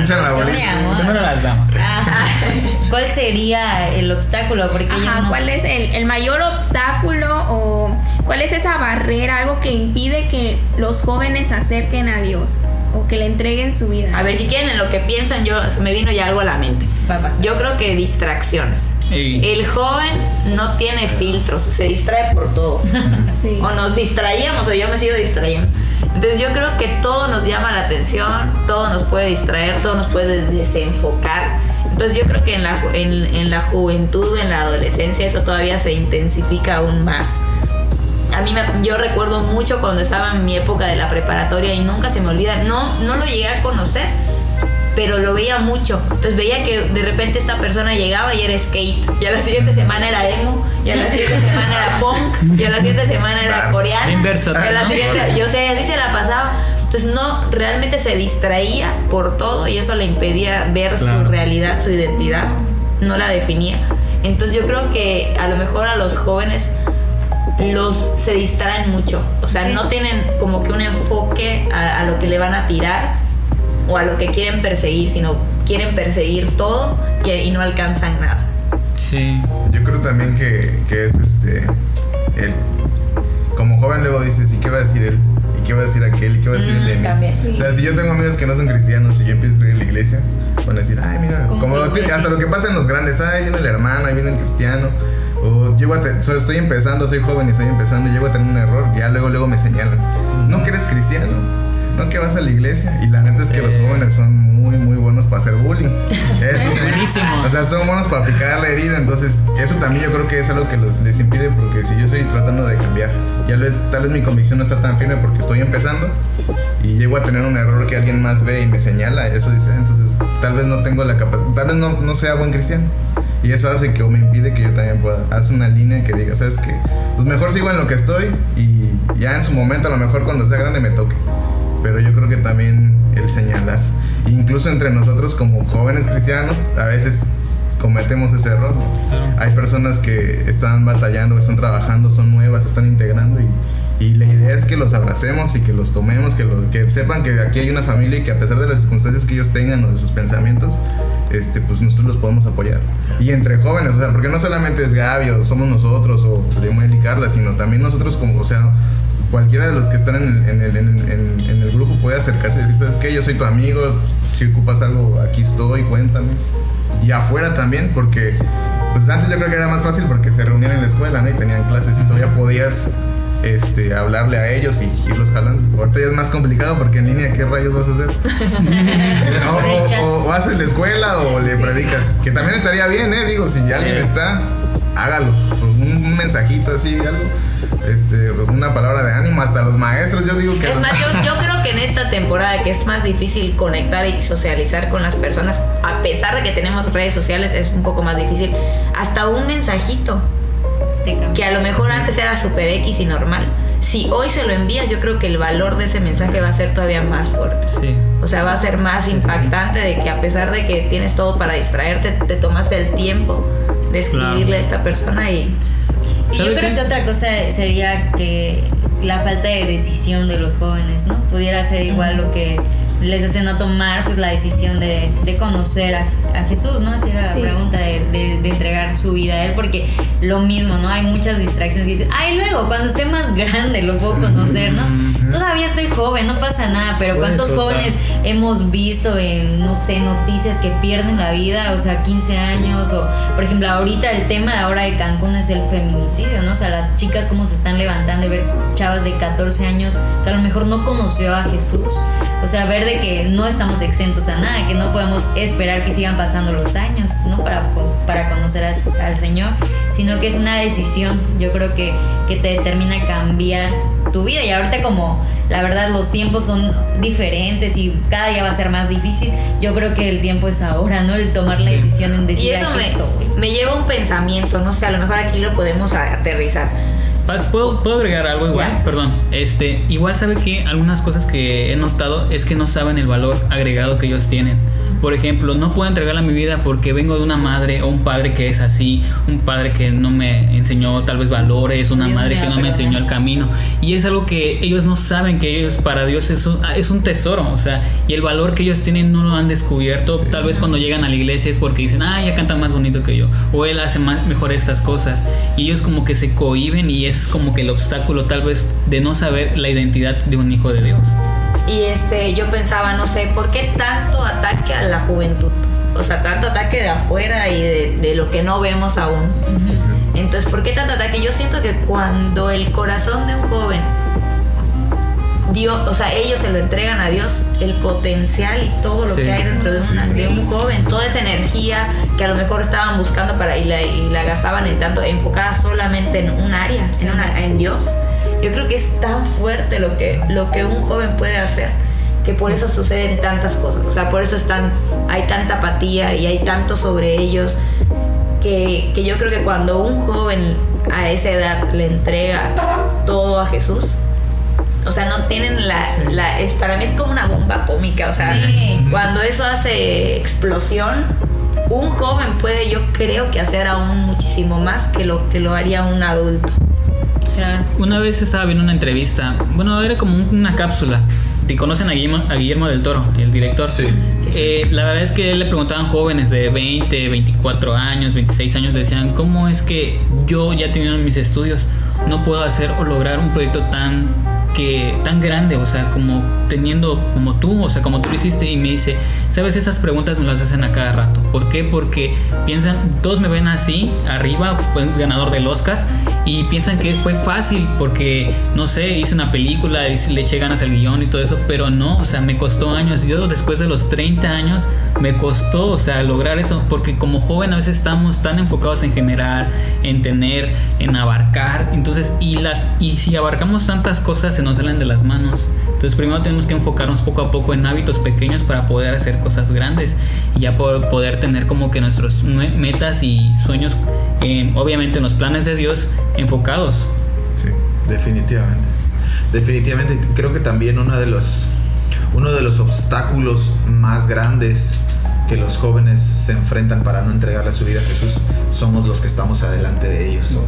[0.00, 0.72] echan la Tú, mi bolita.
[0.78, 0.96] amor.
[0.96, 1.70] Primero las damas.
[2.90, 4.70] ¿Cuál sería el obstáculo?
[4.70, 9.60] Porque Ajá, no- ¿cuál es el, el mayor obstáculo o cuál es esa barrera, algo
[9.60, 12.58] que impide que los jóvenes se acerquen a Dios
[12.94, 14.16] o que le entreguen su vida?
[14.16, 16.44] A ver, si quieren en lo que piensan, yo se me vino ya algo a
[16.44, 16.86] la mente.
[17.08, 17.40] Papas.
[17.40, 18.94] Yo creo que distracciones.
[19.10, 20.10] El joven
[20.56, 22.82] no tiene filtros, se distrae por todo.
[23.40, 23.58] Sí.
[23.60, 25.68] O nos distraíamos o yo me sigo distrayendo.
[26.14, 30.06] Entonces yo creo que todo nos llama la atención, todo nos puede distraer, todo nos
[30.06, 31.58] puede desenfocar.
[31.90, 35.78] Entonces yo creo que en la, en, en la juventud, en la adolescencia, eso todavía
[35.78, 37.28] se intensifica aún más.
[38.34, 41.80] A mí me- yo recuerdo mucho cuando estaba en mi época de la preparatoria y
[41.80, 44.06] nunca se me olvida, no, no lo llegué a conocer,
[44.96, 46.00] pero lo veía mucho.
[46.04, 49.72] Entonces veía que de repente esta persona llegaba y era skate, y a la siguiente
[49.72, 53.42] semana era emo, y a la siguiente semana era punk, y a la siguiente semana
[53.44, 54.06] era coreana.
[54.06, 54.88] Bien versátil, y a la ¿no?
[54.88, 56.52] siguiente, yo sé, así se la pasaba.
[56.84, 61.24] Entonces no, realmente se distraía por todo y eso le impedía ver Claro.
[61.24, 62.44] su realidad, su identidad,
[63.00, 63.78] no la definía.
[64.22, 66.70] Entonces yo creo que a lo mejor a los jóvenes
[67.60, 72.18] los se distraen mucho, o sea, no tienen como que un enfoque a, a lo
[72.18, 73.16] que le van a tirar
[73.88, 75.36] o a lo que quieren perseguir, sino
[75.66, 78.44] quieren perseguir todo y, y no alcanzan nada.
[78.96, 79.40] Sí.
[79.70, 81.66] Yo creo también que, que es este.
[82.36, 82.52] El,
[83.56, 85.18] como joven luego dices, ¿y qué va a decir él?
[85.62, 86.36] ¿Y qué va a decir aquel?
[86.36, 87.02] ¿Y qué va a decir el de mí?
[87.04, 87.34] también.
[87.52, 89.74] O sea, si yo tengo amigos que no son cristianos y yo empiezo a ir
[89.74, 90.20] a la iglesia,
[90.66, 93.20] van a decir, ay, mira, ¿Cómo como lo- hasta lo que pasa en los grandes,
[93.20, 94.88] ay, viene el hermano, ahí viene el cristiano.
[95.42, 98.46] O llego a te- so- estoy empezando, soy joven y estoy empezando, llego a tener
[98.48, 99.98] un error, ya luego, luego me señalan.
[100.48, 101.26] No que eres cristiano,
[101.98, 102.98] no que vas a la iglesia.
[103.02, 105.88] Y la neta es que los jóvenes son muy, muy buenos para hacer bullying.
[106.10, 106.80] Eso sí.
[106.90, 107.46] Buenísimos.
[107.46, 110.48] O sea, son buenos para picar la herida, entonces eso también yo creo que es
[110.48, 113.10] algo que los, les impide porque si yo estoy tratando de cambiar,
[113.48, 116.08] ya vez, tal vez mi convicción no está tan firme porque estoy empezando
[116.82, 119.68] y llego a tener un error que alguien más ve y me señala, eso dice,
[119.72, 122.84] "Ah, entonces tal vez no tengo la capacidad, tal vez no, no sea buen cristiano.
[123.44, 125.18] Y eso hace que me impide que yo también pueda.
[125.30, 126.74] Hace una línea que diga, ¿sabes qué?
[127.14, 128.88] Pues mejor sigo en lo que estoy y
[129.20, 131.14] ya en su momento, a lo mejor cuando sea grande me toque.
[131.82, 133.80] Pero yo creo que también el señalar.
[134.26, 137.26] Incluso entre nosotros como jóvenes cristianos, a veces
[137.84, 138.72] cometemos ese error.
[139.36, 144.56] Hay personas que están batallando, están trabajando, son nuevas, están integrando y, y la idea
[144.56, 147.68] es que los abracemos y que los tomemos, que, los, que sepan que aquí hay
[147.68, 150.12] una familia y que a pesar de las circunstancias que ellos tengan o de sus
[150.12, 150.78] pensamientos,
[151.30, 152.80] este, pues nosotros los podemos apoyar.
[153.20, 156.94] Y entre jóvenes, o sea, porque no solamente es Gaby o somos nosotros o Lemuel
[156.94, 158.72] y Carla, sino también nosotros como, o sea,
[159.30, 162.96] cualquiera de los que están en el, en el grupo puede acercarse y decir, ¿sabes
[162.96, 163.12] qué?
[163.12, 164.00] Yo soy tu amigo,
[164.34, 166.28] si ocupas algo, aquí estoy, cuéntame.
[167.02, 168.36] Y afuera también, porque
[168.92, 171.28] pues antes yo creo que era más fácil porque se reunían en la escuela, ¿no?
[171.28, 172.90] Y tenían clases y todavía podías
[173.42, 175.78] este, hablarle a ellos y irlos jalando.
[175.78, 178.08] Ahorita ya es más complicado porque en línea, ¿qué rayos vas a hacer?
[180.00, 182.14] o, o- o haces la escuela o le predicas.
[182.22, 183.24] Que también estaría bien, ¿eh?
[183.26, 184.40] Digo, si alguien está,
[184.96, 185.26] hágalo.
[185.62, 187.24] Un, un mensajito así, algo.
[187.86, 189.42] Este, una palabra de ánimo.
[189.42, 190.70] Hasta los maestros, yo digo que.
[190.70, 191.53] Es más, yo, yo creo
[192.18, 196.52] temporada que es más difícil conectar y socializar con las personas, a pesar de que
[196.52, 198.52] tenemos redes sociales, es un poco más difícil.
[198.96, 200.20] Hasta un mensajito,
[201.34, 203.44] que a lo mejor antes era super X y normal.
[203.80, 206.52] Si hoy se lo envías, yo creo que el valor de ese mensaje va a
[206.52, 207.68] ser todavía más fuerte.
[207.68, 207.94] Sí.
[208.22, 211.36] O sea, va a ser más impactante de que a pesar de que tienes todo
[211.36, 213.46] para distraerte, te tomaste el tiempo
[213.92, 214.52] de escribirle Claro.
[214.54, 215.54] a esta persona y
[216.32, 216.74] Y yo ¿Sabe creo qué?
[216.76, 218.64] que otra cosa sería que
[219.04, 221.16] la falta de decisión de los jóvenes, ¿no?
[221.30, 222.58] Pudiera ser igual lo que
[223.04, 226.90] les hace no tomar pues la decisión de, de conocer a, a Jesús, ¿no?
[226.92, 227.40] Así era la Sí.
[227.40, 229.88] pregunta de, de, de entregar su vida a Él, porque
[230.20, 230.88] lo mismo, ¿no?
[230.88, 234.82] Hay muchas distracciones que dicen, ay, luego, cuando esté más grande lo puedo conocer, ¿no?
[235.30, 240.58] Todavía estoy joven, no pasa nada, pero ¿cuántos jóvenes hemos visto en, no sé, noticias
[240.58, 244.58] que pierden la vida, o sea, 15 años, o por ejemplo, ahorita el tema de
[244.58, 246.52] ahora de Cancún es el feminicidio, ¿no?
[246.52, 250.30] O sea, las chicas cómo se están levantando y ver chavas de 14 años que
[250.30, 251.92] a lo mejor no conoció a Jesús,
[252.42, 255.92] o sea, ver de que no estamos exentos a nada, que no podemos esperar que
[255.92, 257.42] sigan pasando los años, ¿no?
[257.42, 257.62] Para,
[258.06, 259.50] para conocer a- al Señor,
[259.90, 261.92] sino que es una decisión, yo creo que,
[262.28, 263.70] que te determina cambiar
[264.12, 268.50] tu vida y ahorita como la verdad los tiempos son diferentes y cada día va
[268.50, 269.30] a ser más difícil,
[269.60, 271.14] yo creo que el tiempo es ahora, ¿no?
[271.14, 273.06] El tomar la decisión en decir Y eso "Aquí me, estoy".
[273.36, 276.68] me lleva a un pensamiento, no sé, a lo mejor aquí lo podemos aterrizar.
[277.26, 278.82] ¿Puedo, ¿Puedo agregar algo igual?
[278.84, 279.12] Perdón.
[279.30, 283.36] Este, igual sabe que algunas cosas que he notado es que no saben el valor
[283.50, 284.58] agregado que ellos tienen.
[285.04, 288.04] Por ejemplo, no puedo entregarle a mi vida porque vengo de una madre o un
[288.04, 292.16] padre que es así, un padre que no me enseñó tal vez valores, una Dios
[292.16, 293.50] madre que no me enseñó el camino.
[293.82, 297.02] Y es algo que ellos no saben que ellos para Dios es un, es un
[297.02, 300.16] tesoro, o sea, y el valor que ellos tienen no lo han descubierto.
[300.16, 303.02] Tal vez cuando llegan a la iglesia es porque dicen, ah, ya canta más bonito
[303.02, 305.22] que yo, o él hace más, mejor estas cosas.
[305.58, 309.02] Y ellos como que se cohiben y es como que el obstáculo tal vez de
[309.02, 311.06] no saber la identidad de un hijo de Dios.
[311.66, 315.50] Y este, yo pensaba, no sé, ¿por qué tanto ataque a la juventud?
[315.96, 319.30] O sea, tanto ataque de afuera y de, de lo que no vemos aún.
[320.14, 321.20] Entonces, ¿por qué tanto ataque?
[321.22, 323.80] Yo siento que cuando el corazón de un joven,
[325.52, 329.22] Dios, o sea, ellos se lo entregan a Dios, el potencial y todo lo Sí.
[329.22, 332.60] que hay dentro de, una- de un joven, toda esa energía que a lo mejor
[332.60, 336.90] estaban buscando para y la, y la gastaban en tanto, enfocada solamente en un área,
[337.00, 337.84] en, una, en Dios.
[338.42, 341.70] Yo creo que es tan fuerte lo que, lo que un joven puede hacer
[342.24, 343.84] que por eso suceden tantas cosas.
[343.84, 344.72] O sea, por eso están,
[345.10, 347.54] hay tanta apatía y hay tanto sobre ellos
[348.42, 350.56] que, que yo creo que cuando un joven
[350.90, 352.50] a esa edad le entrega
[353.04, 353.88] todo a Jesús,
[354.86, 358.12] o sea, no tienen la, la es para mí es como una bomba atómica, o
[358.12, 358.86] sea, Sí.
[358.90, 361.04] cuando eso hace explosión,
[361.70, 365.82] un joven puede, yo creo que hacer aún muchísimo más que lo que lo haría
[365.84, 366.52] un adulto.
[367.34, 367.64] Claro.
[367.78, 371.02] Una vez estaba viendo una entrevista, bueno, era como un- una cápsula.
[371.46, 373.68] ¿Te conocen a Guillermo, a Guillermo del Toro, el director?
[373.68, 373.84] Sí.
[374.34, 379.12] Eh, la verdad es que le preguntaban jóvenes de 20, 24 años, 26 años, decían,
[379.12, 381.66] ¿cómo es que yo ya teniendo mis estudios
[382.08, 384.06] no puedo hacer o lograr un proyecto tan
[384.54, 388.50] que tan grande, o sea, como teniendo como tú, o sea, como tú lo hiciste
[388.50, 388.96] y me dice,
[389.30, 391.20] sabes, esas preguntas me las hacen a cada rato.
[391.32, 391.64] ¿Por qué?
[391.64, 392.14] Porque
[392.46, 394.58] piensan, todos me ven así, arriba,
[394.98, 395.84] ganador del Oscar,
[396.24, 400.70] y piensan que fue fácil porque, no sé, hice una película, le eché ganas al
[400.70, 403.06] guion y todo eso, pero no, o sea, me costó años.
[403.06, 404.62] Yo después de los 30 años
[405.00, 408.92] me costó, o sea, lograr eso, porque como joven a veces estamos tan enfocados en
[408.92, 409.50] generar,
[409.82, 414.78] en tener, en abarcar, entonces, y las y si abarcamos tantas cosas se nos salen
[414.78, 415.48] de las manos.
[415.66, 419.50] Entonces, primero tenemos que enfocarnos poco a poco en hábitos pequeños para poder hacer cosas
[419.50, 419.94] grandes
[420.36, 423.76] y ya por poder tener como que nuestros me- metas y sueños,
[424.22, 426.86] en, obviamente en los planes de Dios, enfocados.
[427.36, 427.48] Sí.
[427.88, 428.62] Definitivamente.
[429.32, 429.98] Definitivamente.
[430.14, 431.46] Creo que también uno de los
[432.14, 434.74] uno de los obstáculos más grandes
[435.28, 439.08] que los jóvenes se enfrentan para no entregarle su vida a Jesús somos los que
[439.08, 440.38] estamos adelante de ellos.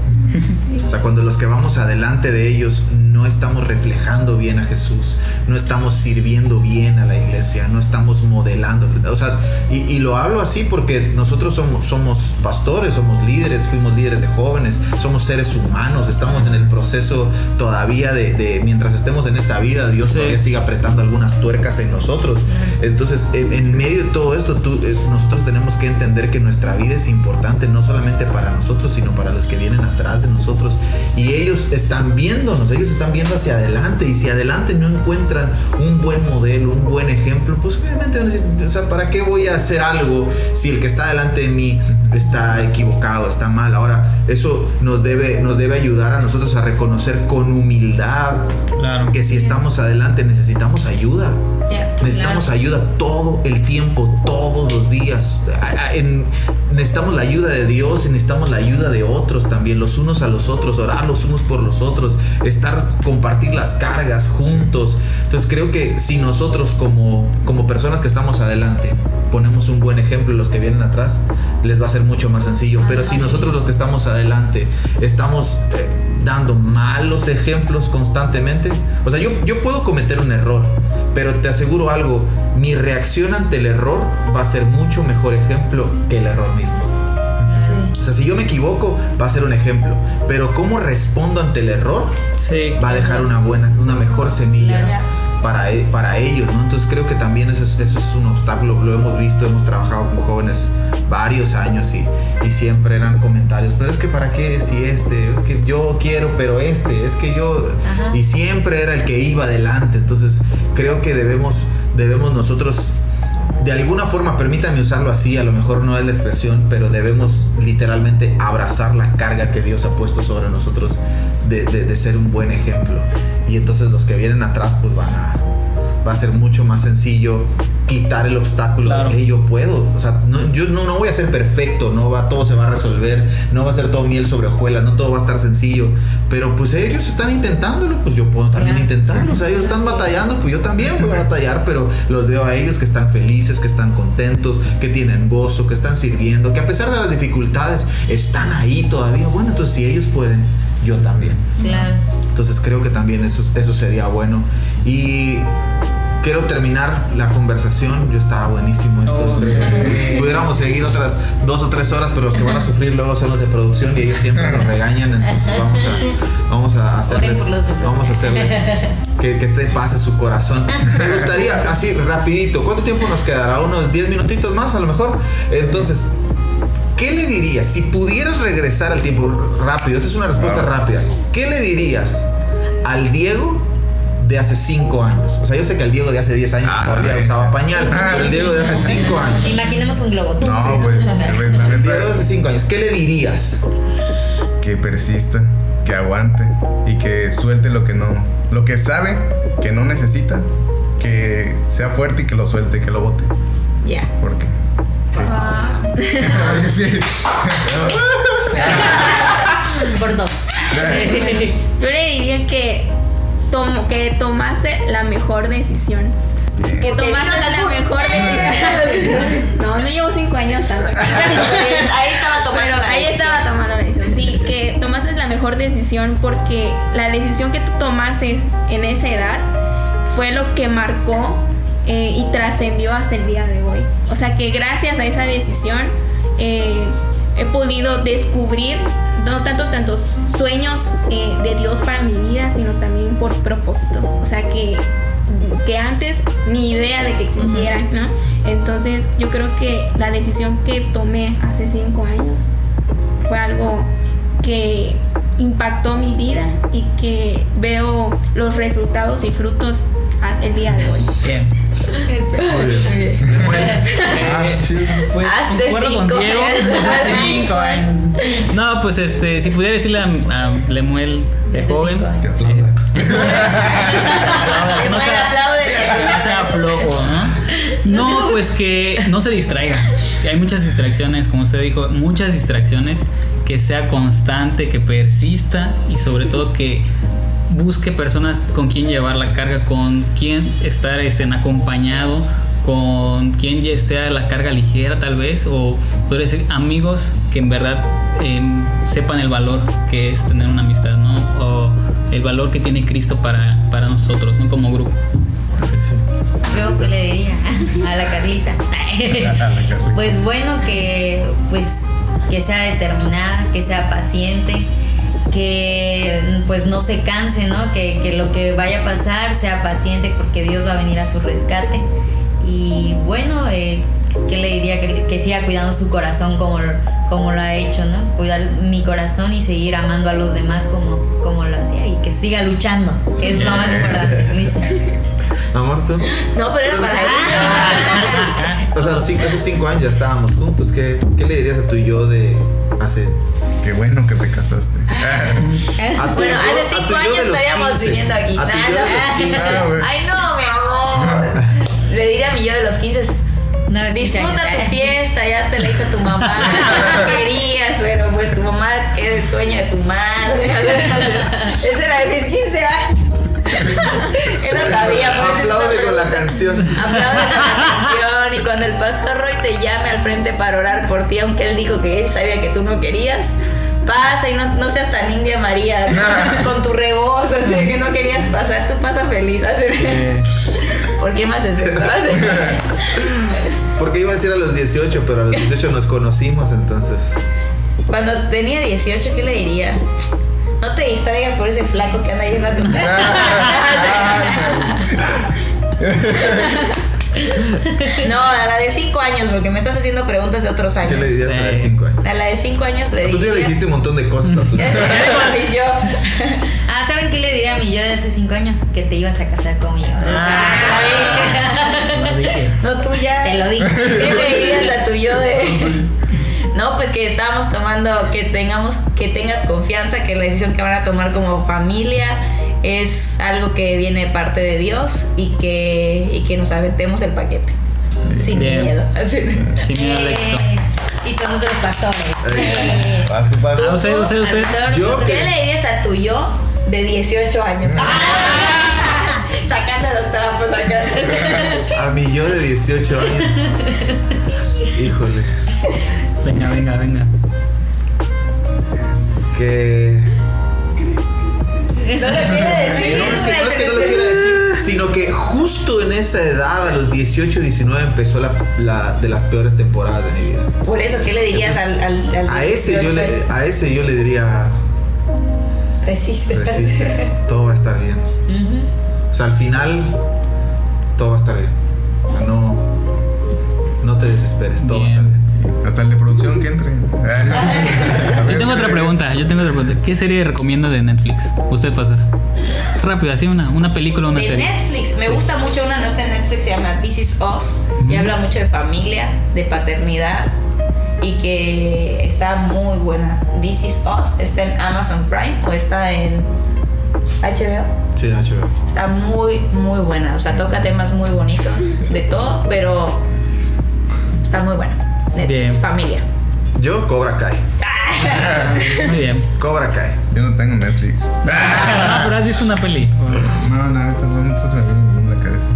[0.84, 5.16] O sea, cuando los que vamos adelante de ellos no estamos reflejando bien a Jesús,
[5.48, 8.88] no estamos sirviendo bien a la iglesia, no estamos modelando.
[9.10, 9.38] O sea,
[9.70, 14.26] y, y lo hablo así porque nosotros somos, somos pastores, somos líderes, fuimos líderes de
[14.28, 19.60] jóvenes, somos seres humanos, estamos en el proceso todavía de, de mientras estemos en esta
[19.60, 20.18] vida, Dios Sí.
[20.18, 22.38] todavía sigue apretando algunas tuercas en nosotros.
[22.80, 26.76] Entonces, en, en medio de todo esto, tú, eh, nosotros tenemos que entender que nuestra
[26.76, 30.78] vida es importante, no solamente para nosotros, sino para los que vienen atrás de nosotros.
[31.16, 34.06] Y ellos están viéndonos, ellos están viendo hacia adelante.
[34.08, 38.30] Y si adelante no encuentran un buen modelo, un buen ejemplo, pues obviamente van a
[38.30, 41.48] decir, o sea, ¿para qué voy a hacer algo si el que está delante de
[41.48, 41.80] mí
[42.16, 43.74] está equivocado, está mal?
[43.74, 48.36] Ahora, eso nos debe, nos debe ayudar a nosotros a reconocer con humildad
[48.78, 49.12] Claro.
[49.12, 51.32] que si estamos adelante necesitamos ayuda.
[52.02, 52.60] Necesitamos claro.
[52.60, 55.42] ayuda todo el tiempo, todos los días.
[55.94, 56.26] En-
[56.72, 60.28] necesitamos la ayuda de Dios y necesitamos la ayuda de otros también, los unos a
[60.28, 64.98] los otros, orar los unos por los otros, estar, compartir las cargas juntos.
[65.24, 68.92] Entonces creo que si nosotros como, como personas que estamos adelante
[69.32, 71.20] ponemos un buen ejemplo a los que vienen atrás,
[71.64, 72.80] les va a ser mucho más sencillo.
[72.88, 74.66] Pero si nosotros los que estamos adelante
[75.00, 75.86] estamos eh,
[76.24, 78.70] dando malos ejemplos constantemente,
[79.04, 80.64] o sea, yo, yo puedo cometer un error,
[81.14, 82.24] pero te aseguro algo,
[82.56, 84.00] mi reacción ante el error
[84.34, 86.76] va a ser mucho mejor ejemplo que el error mismo.
[88.00, 89.96] O sea, si yo me equivoco, va a ser un ejemplo.
[90.28, 92.72] Pero cómo respondo ante el error, Sí.
[92.82, 95.04] va a dejar una buena, una mejor semilla Claro.
[95.42, 96.62] Para, e- para ellos, ¿no?
[96.64, 100.10] Entonces creo que también eso es, eso es un obstáculo, lo hemos visto, hemos trabajado
[100.10, 100.68] con jóvenes
[101.08, 102.04] varios años y,
[102.46, 106.30] y siempre eran comentarios, pero es que para qué si este, es que yo quiero,
[106.36, 107.68] pero este, es que yo...
[107.90, 108.16] Ajá.
[108.16, 110.40] Y siempre era el que iba adelante, entonces
[110.74, 111.64] creo que debemos,
[111.96, 112.92] debemos nosotros...
[113.64, 117.32] De alguna forma, permítame usarlo así, a lo mejor no es la expresión, pero debemos
[117.60, 121.00] literalmente abrazar la carga que Dios ha puesto sobre nosotros
[121.48, 122.94] de, de- de ser un buen ejemplo.
[123.48, 125.36] Y entonces los que vienen atrás pues van a...
[126.06, 127.42] Va a ser mucho más sencillo
[127.88, 129.08] quitar el obstáculo Claro.
[129.10, 129.88] de "Hey, yo puedo.
[129.92, 132.68] O sea, no, yo no, no voy a ser perfecto, no va, todo se va
[132.68, 135.40] a resolver, no va a ser todo miel sobre hojuelas, no todo va a estar
[135.40, 135.88] sencillo.
[136.30, 138.92] Pero pues ellos están intentándolo, pues yo puedo también Claro.
[138.92, 139.32] intentarlo.
[139.32, 142.54] O sea, ellos están batallando, pues yo también voy a batallar, pero los veo a
[142.54, 146.66] ellos que están felices, que están contentos, que tienen gozo, que están sirviendo, que a
[146.68, 149.26] pesar de las dificultades están ahí todavía.
[149.26, 150.44] Bueno, entonces si ellos pueden,
[150.84, 151.36] yo también.
[151.62, 151.94] Claro.
[152.28, 154.42] Entonces creo que también eso, eso sería bueno.
[154.84, 155.38] Y
[156.26, 158.10] quiero terminar la conversación.
[158.10, 159.36] Yo estaba buenísimo esto.
[159.36, 160.16] Oh, sí.
[160.18, 163.30] Pudiéramos seguir otras dos o tres horas, pero los que van a sufrir luego son
[163.30, 165.14] los de producción y ellos siempre nos regañan.
[165.14, 167.40] Entonces vamos a, vamos a hacerles,
[167.82, 168.52] vamos a hacerles
[169.20, 170.66] que, que te pase su corazón.
[170.98, 173.60] Me gustaría, así rapidito, ¿cuánto tiempo nos quedará?
[173.60, 175.18] Unos 10 minutitos más a lo mejor.
[175.52, 176.08] Entonces,
[176.96, 179.28] ¿Qué le dirías si pudieras regresar al tiempo
[179.64, 179.98] rápido?
[179.98, 180.70] Esta es una respuesta Wow.
[180.70, 181.02] rápida.
[181.32, 182.22] ¿Qué le dirías
[182.84, 183.60] al Diego
[184.26, 185.34] de hace 5 años?
[185.42, 187.90] O sea, yo sé que el Diego de hace 10 años Ah, todavía usaba pañal,
[187.92, 189.46] Ah, pero el Diego de hace 5 años.
[189.50, 190.36] Imaginemos un globo.
[190.36, 190.46] Tú.
[190.46, 191.04] No, pues,
[191.36, 193.58] pues, El Diego de hace neta, 5 años, ¿qué le dirías?
[194.62, 195.44] que persista,
[195.84, 196.42] que aguante
[196.88, 198.06] y que suelte lo que no,
[198.50, 199.16] lo que sabe
[199.62, 200.40] que no necesita,
[200.98, 203.22] que sea fuerte y que lo suelte, que lo bote.
[203.86, 204.08] Ya.
[204.20, 204.46] Porque.
[204.46, 205.22] Sí.
[205.22, 205.22] Sí.
[210.00, 210.48] Por dos.
[211.80, 212.86] Yo le diría que,
[213.50, 216.10] tom- que tomaste la mejor decisión.
[216.80, 218.00] Que tomaste no, la no, mejor
[218.86, 219.24] decisión.
[219.60, 220.88] No, no llevo cinco años tanto.
[220.88, 223.28] Ahí estaba tomando Pero la ahí decisión.
[223.28, 224.14] estaba tomando la decisión.
[224.14, 229.38] Sí, que tomaste la mejor decisión porque la decisión que tú tomaste en esa edad
[230.14, 231.45] fue lo que marcó
[231.86, 233.80] eh, y trascendió hasta el día de hoy.
[234.10, 235.80] O sea que gracias a esa decisión
[236.38, 236.84] eh,
[237.36, 238.76] he podido descubrir
[239.24, 244.04] no tanto tantos sueños eh, de Dios para mi vida, sino también por propósitos.
[244.04, 244.76] O sea que
[245.64, 248.06] que antes ni idea de que existieran, ¿no?
[248.48, 252.46] Entonces yo creo que la decisión que tomé hace cinco años
[253.28, 253.82] fue algo
[254.42, 254.94] que
[255.38, 259.80] impactó mi vida y que veo los resultados y frutos
[260.22, 261.00] hasta el día de hoy.
[261.24, 261.65] Bien.
[264.32, 264.44] Ah.
[265.12, 265.70] Pues Hace
[267.22, 267.56] cinco.
[268.54, 271.98] No, pues este, si pudiera decirle a, Lemuel de joven.
[271.98, 272.74] Que aplauda.
[274.82, 277.02] que no sea, no sea flojo,
[277.84, 278.28] ¿no?
[278.30, 279.76] Pues que no se distraiga.
[280.28, 283.00] Hay muchas distracciones, como usted dijo, muchas distracciones.
[283.44, 286.82] Que sea constante, que persista y sobre todo que
[287.50, 292.22] busque personas con quien llevar la carga, con quien estar este, en acompañado,
[292.64, 295.78] con quien ya esté la carga ligera tal vez, o
[296.08, 297.84] podría decir amigos que en verdad
[298.22, 298.40] eh,
[298.90, 301.16] sepan el valor que es tener una amistad, ¿no?
[301.40, 301.72] O
[302.10, 304.48] el valor que tiene Cristo para, para nosotros, ¿no?
[304.48, 304.90] Como grupo.
[306.54, 307.36] Luego que le diría
[307.86, 308.52] a la Carlita.
[309.94, 311.86] Pues bueno, que pues
[312.30, 314.66] que sea determinada, que sea paciente,
[315.36, 317.70] que pues no se canse, ¿no?
[317.74, 321.10] Que, que lo que vaya a pasar sea paciente porque Dios va a venir a
[321.10, 321.78] su rescate.
[322.48, 323.82] Y bueno, eh,
[324.30, 324.80] ¿qué le diría?
[324.80, 326.58] Que, que siga cuidando su corazón como,
[327.10, 328.16] como lo ha hecho, ¿no?
[328.16, 332.12] Cuidar mi corazón y seguir amando a los demás como, como lo hacía y que
[332.12, 334.98] siga luchando, que es lo más importante.
[335.54, 335.98] Amor, tú.
[336.38, 337.00] No, pero era para
[338.74, 340.72] O sea, hace 5 años ya estábamos juntos.
[340.72, 342.36] ¿Qué, ¿Qué le dirías a tu yo de
[342.80, 343.06] hace
[343.66, 344.78] Qué bueno que te casaste.
[345.98, 347.86] A tu Bueno, hace a tu cinco años estaríamos 15.
[347.86, 348.38] viviendo aquí.
[348.38, 349.16] A tu Nah, yo de los no.
[349.18, 349.38] 15.
[349.66, 349.82] Güey.
[349.84, 351.42] Ay, no, mi amor.
[351.90, 353.06] Le diría a mi yo de los 15.
[353.70, 356.40] No, es Disfruta tu fiesta, ya te la hizo tu mamá.
[357.08, 360.44] No querías, pero pues tu mamá es el sueño de tu madre.
[361.58, 363.00] Ese era de mis 15 años.
[364.48, 365.12] Él lo sabía.
[365.16, 366.68] pues, Aplaude con la canción.
[366.78, 370.86] Aplaude con la canción y cuando el pastor Roy te llame al frente para orar
[370.86, 373.26] por ti, aunque él dijo que él sabía que tú no querías,
[373.86, 375.88] pasa y no, no seas tan India María
[376.44, 379.42] con tu rebozo, así que no querías pasar, tú pasa feliz.
[379.44, 379.64] así
[381.00, 381.80] ¿Por qué más es esto?
[383.78, 387.14] Porque iba a decir a los 18, pero a los 18 nos conocimos, entonces.
[387.86, 389.78] Cuando tenía 18, ¿qué le diría?
[390.60, 392.64] No te distraigas por ese flaco que anda yendo a tu
[398.08, 400.92] No, a la de 5 años, porque me estás haciendo preguntas de otros años.
[400.92, 401.68] ¿Qué le dirías a la de Sí.
[401.70, 402.06] 5 años?
[402.06, 403.32] A la de 5 años le Tú ya diría.
[403.34, 404.64] le dijiste un montón de cosas a tu yo.
[406.68, 408.60] Ah, ¿saben qué le diría a mi yo de hace cinco años?
[408.74, 409.88] Que te ibas a casar conmigo.
[412.10, 412.50] Lo dije.
[412.62, 413.22] No, tú ya.
[413.24, 413.66] Te lo dije.
[413.66, 415.86] ¿Qué le dirías a tu yo de.?
[416.56, 420.72] No, pues que estábamos tomando, que tengamos, que tengas confianza, que la decisión que van
[420.72, 422.18] a tomar como familia
[422.62, 427.12] es algo que viene de parte de Dios y que, y que nos aventemos el
[427.12, 427.52] paquete.
[428.24, 428.64] Sin Bien.
[428.64, 428.84] miedo.
[428.94, 429.18] Así.
[429.66, 430.38] Sin miedo al éxito.
[431.04, 432.04] Y somos de los pastores.
[432.36, 433.26] Eh, tú, vas.
[433.70, 434.44] Ah, usted, usted, usted.
[434.76, 436.28] Yo ¿Qué le dirías a tu yo
[436.68, 437.72] de 18 años?
[439.48, 440.84] Sacando los trapos acá.
[441.86, 443.24] A mi yo de 18 años.
[444.80, 445.22] Híjole.
[446.24, 447.06] Venga, venga, venga.
[449.38, 450.15] Que.
[452.00, 452.98] No le quiere decir.
[452.98, 456.20] No, es que no es que no lo quiera decir, sino que justo en esa
[456.22, 460.42] edad, a los 18, 19, empezó la, la de las peores temporadas de mi vida.
[460.64, 462.94] Por eso, ¿qué le dirías al, al, al A ese, yo 18?
[462.96, 464.48] le, a ese yo le diría,
[465.86, 466.34] Resiste.
[466.34, 467.96] resiste, todo va a estar bien.
[469.10, 469.84] O sea, al final,
[470.98, 471.50] todo va a estar bien.
[472.04, 472.56] O sea, no,
[473.84, 475.20] no te desesperes, todo va a estar bien.
[475.66, 476.70] Hasta el de producción que entre.
[478.32, 479.80] Yo tengo otra pregunta, yo tengo otra pregunta.
[479.84, 481.32] ¿Qué serie recomienda de Netflix?
[481.50, 481.96] Usted pasa.
[482.82, 484.44] Rápido, así una, una película o una De serie.
[484.44, 487.96] Netflix, me gusta mucho una, no está en Netflix, se llama This Is Us y
[487.96, 490.26] habla mucho de familia, de paternidad
[491.02, 493.20] y que está muy buena.
[493.40, 496.22] This Is Us está en Amazon Prime o está en
[497.22, 497.64] HBO.
[497.94, 498.48] Sí, HBO.
[498.66, 500.14] Está muy, muy buena.
[500.14, 501.54] O sea, toca temas muy bonitos
[501.90, 502.90] de todo, pero
[504.22, 504.85] está muy buena.
[505.16, 505.54] Netflix, Bien.
[505.60, 506.00] familia.
[506.60, 507.34] Yo, Cobra Kai.
[508.88, 509.22] Muy bien.
[509.38, 509.90] Cobra Kai.
[510.14, 511.08] Yo no tengo Netflix.
[511.28, 512.86] Ah, pero has visto una peli.
[513.48, 515.46] No, no, ahorita no, no se me viene ninguna a la cabeza.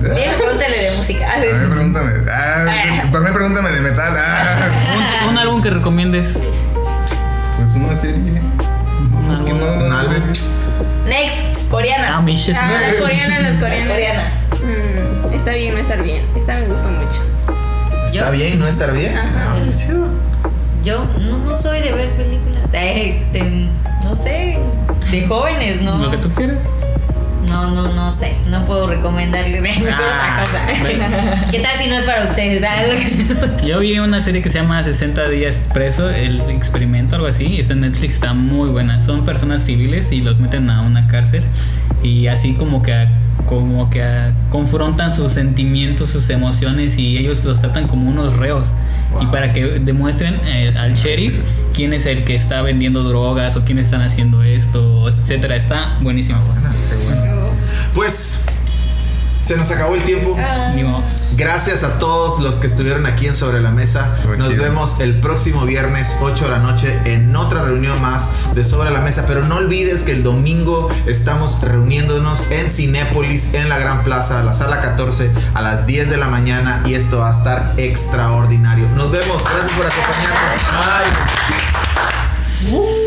[0.00, 1.32] Dime, pregúntale de música.
[1.32, 2.10] A mí pregúntame.
[2.30, 4.14] Ah, para mí pregúntame de metal.
[4.16, 4.56] Ah,
[5.24, 6.38] Un, un álbum que recomiendes.
[7.56, 8.40] pues una serie.
[9.26, 10.12] No, es que no, Un no, álbum.
[10.12, 10.50] serie.
[11.06, 12.10] Next, coreanas.
[12.12, 13.88] Ah, Ah, las coreanas, las coreanas.
[13.88, 14.32] Coreanas.
[15.30, 16.22] Mm, está bien, no estar bien.
[16.36, 17.20] Esta me gusta mucho.
[18.16, 18.58] ¿Está Yo- bien?
[18.58, 19.16] ¿No estar bien?
[19.16, 19.54] Ajá.
[19.56, 20.06] Ah, chido.
[20.84, 22.62] Yo no, no soy de ver películas.
[22.72, 23.66] Eh, Este,
[24.04, 24.58] no sé.
[25.10, 25.98] De jóvenes, ¿no?
[25.98, 26.58] Lo que tú quieras.
[27.48, 28.34] No, no, no sé.
[28.48, 31.46] No puedo recomendarles mejor Ah, otra cosa.
[31.50, 32.60] ¿Qué tal si no es para ustedes?
[32.62, 33.62] ¿Sabes?
[33.66, 37.58] Yo vi una serie que se llama 60 días preso, el experimento, algo así.
[37.60, 39.00] Está en Netflix, está muy buena.
[39.00, 41.44] Son personas civiles y los meten a una cárcel
[42.02, 43.06] y así como que
[43.46, 48.68] como que ah, confrontan sus sentimientos, sus emociones y ellos los tratan como unos reos.
[49.20, 51.38] Y para que demuestren eh, al sheriff
[51.72, 55.56] quién es el que está vendiendo drogas o quiénes están haciendo esto, etcétera.
[55.56, 56.40] Está buenísimo.
[57.94, 58.44] Pues
[59.46, 60.36] se nos acabó el tiempo.
[60.36, 61.04] Modo.
[61.36, 64.16] Gracias a todos los que estuvieron aquí en Sobre la Mesa.
[64.36, 68.90] Nos vemos el próximo viernes 8 de la noche en otra reunión más de Sobre
[68.90, 69.24] la Mesa.
[69.28, 74.52] Pero no olvides que el domingo estamos reuniéndonos en Cinépolis, en la Gran Plaza, la
[74.52, 76.82] sala 14, a las 10 de la mañana.
[76.84, 78.88] Y esto va a estar extraordinario.
[78.96, 79.44] Nos vemos.
[79.44, 80.62] Gracias por acompañarnos.
[82.72, 83.05] Bye.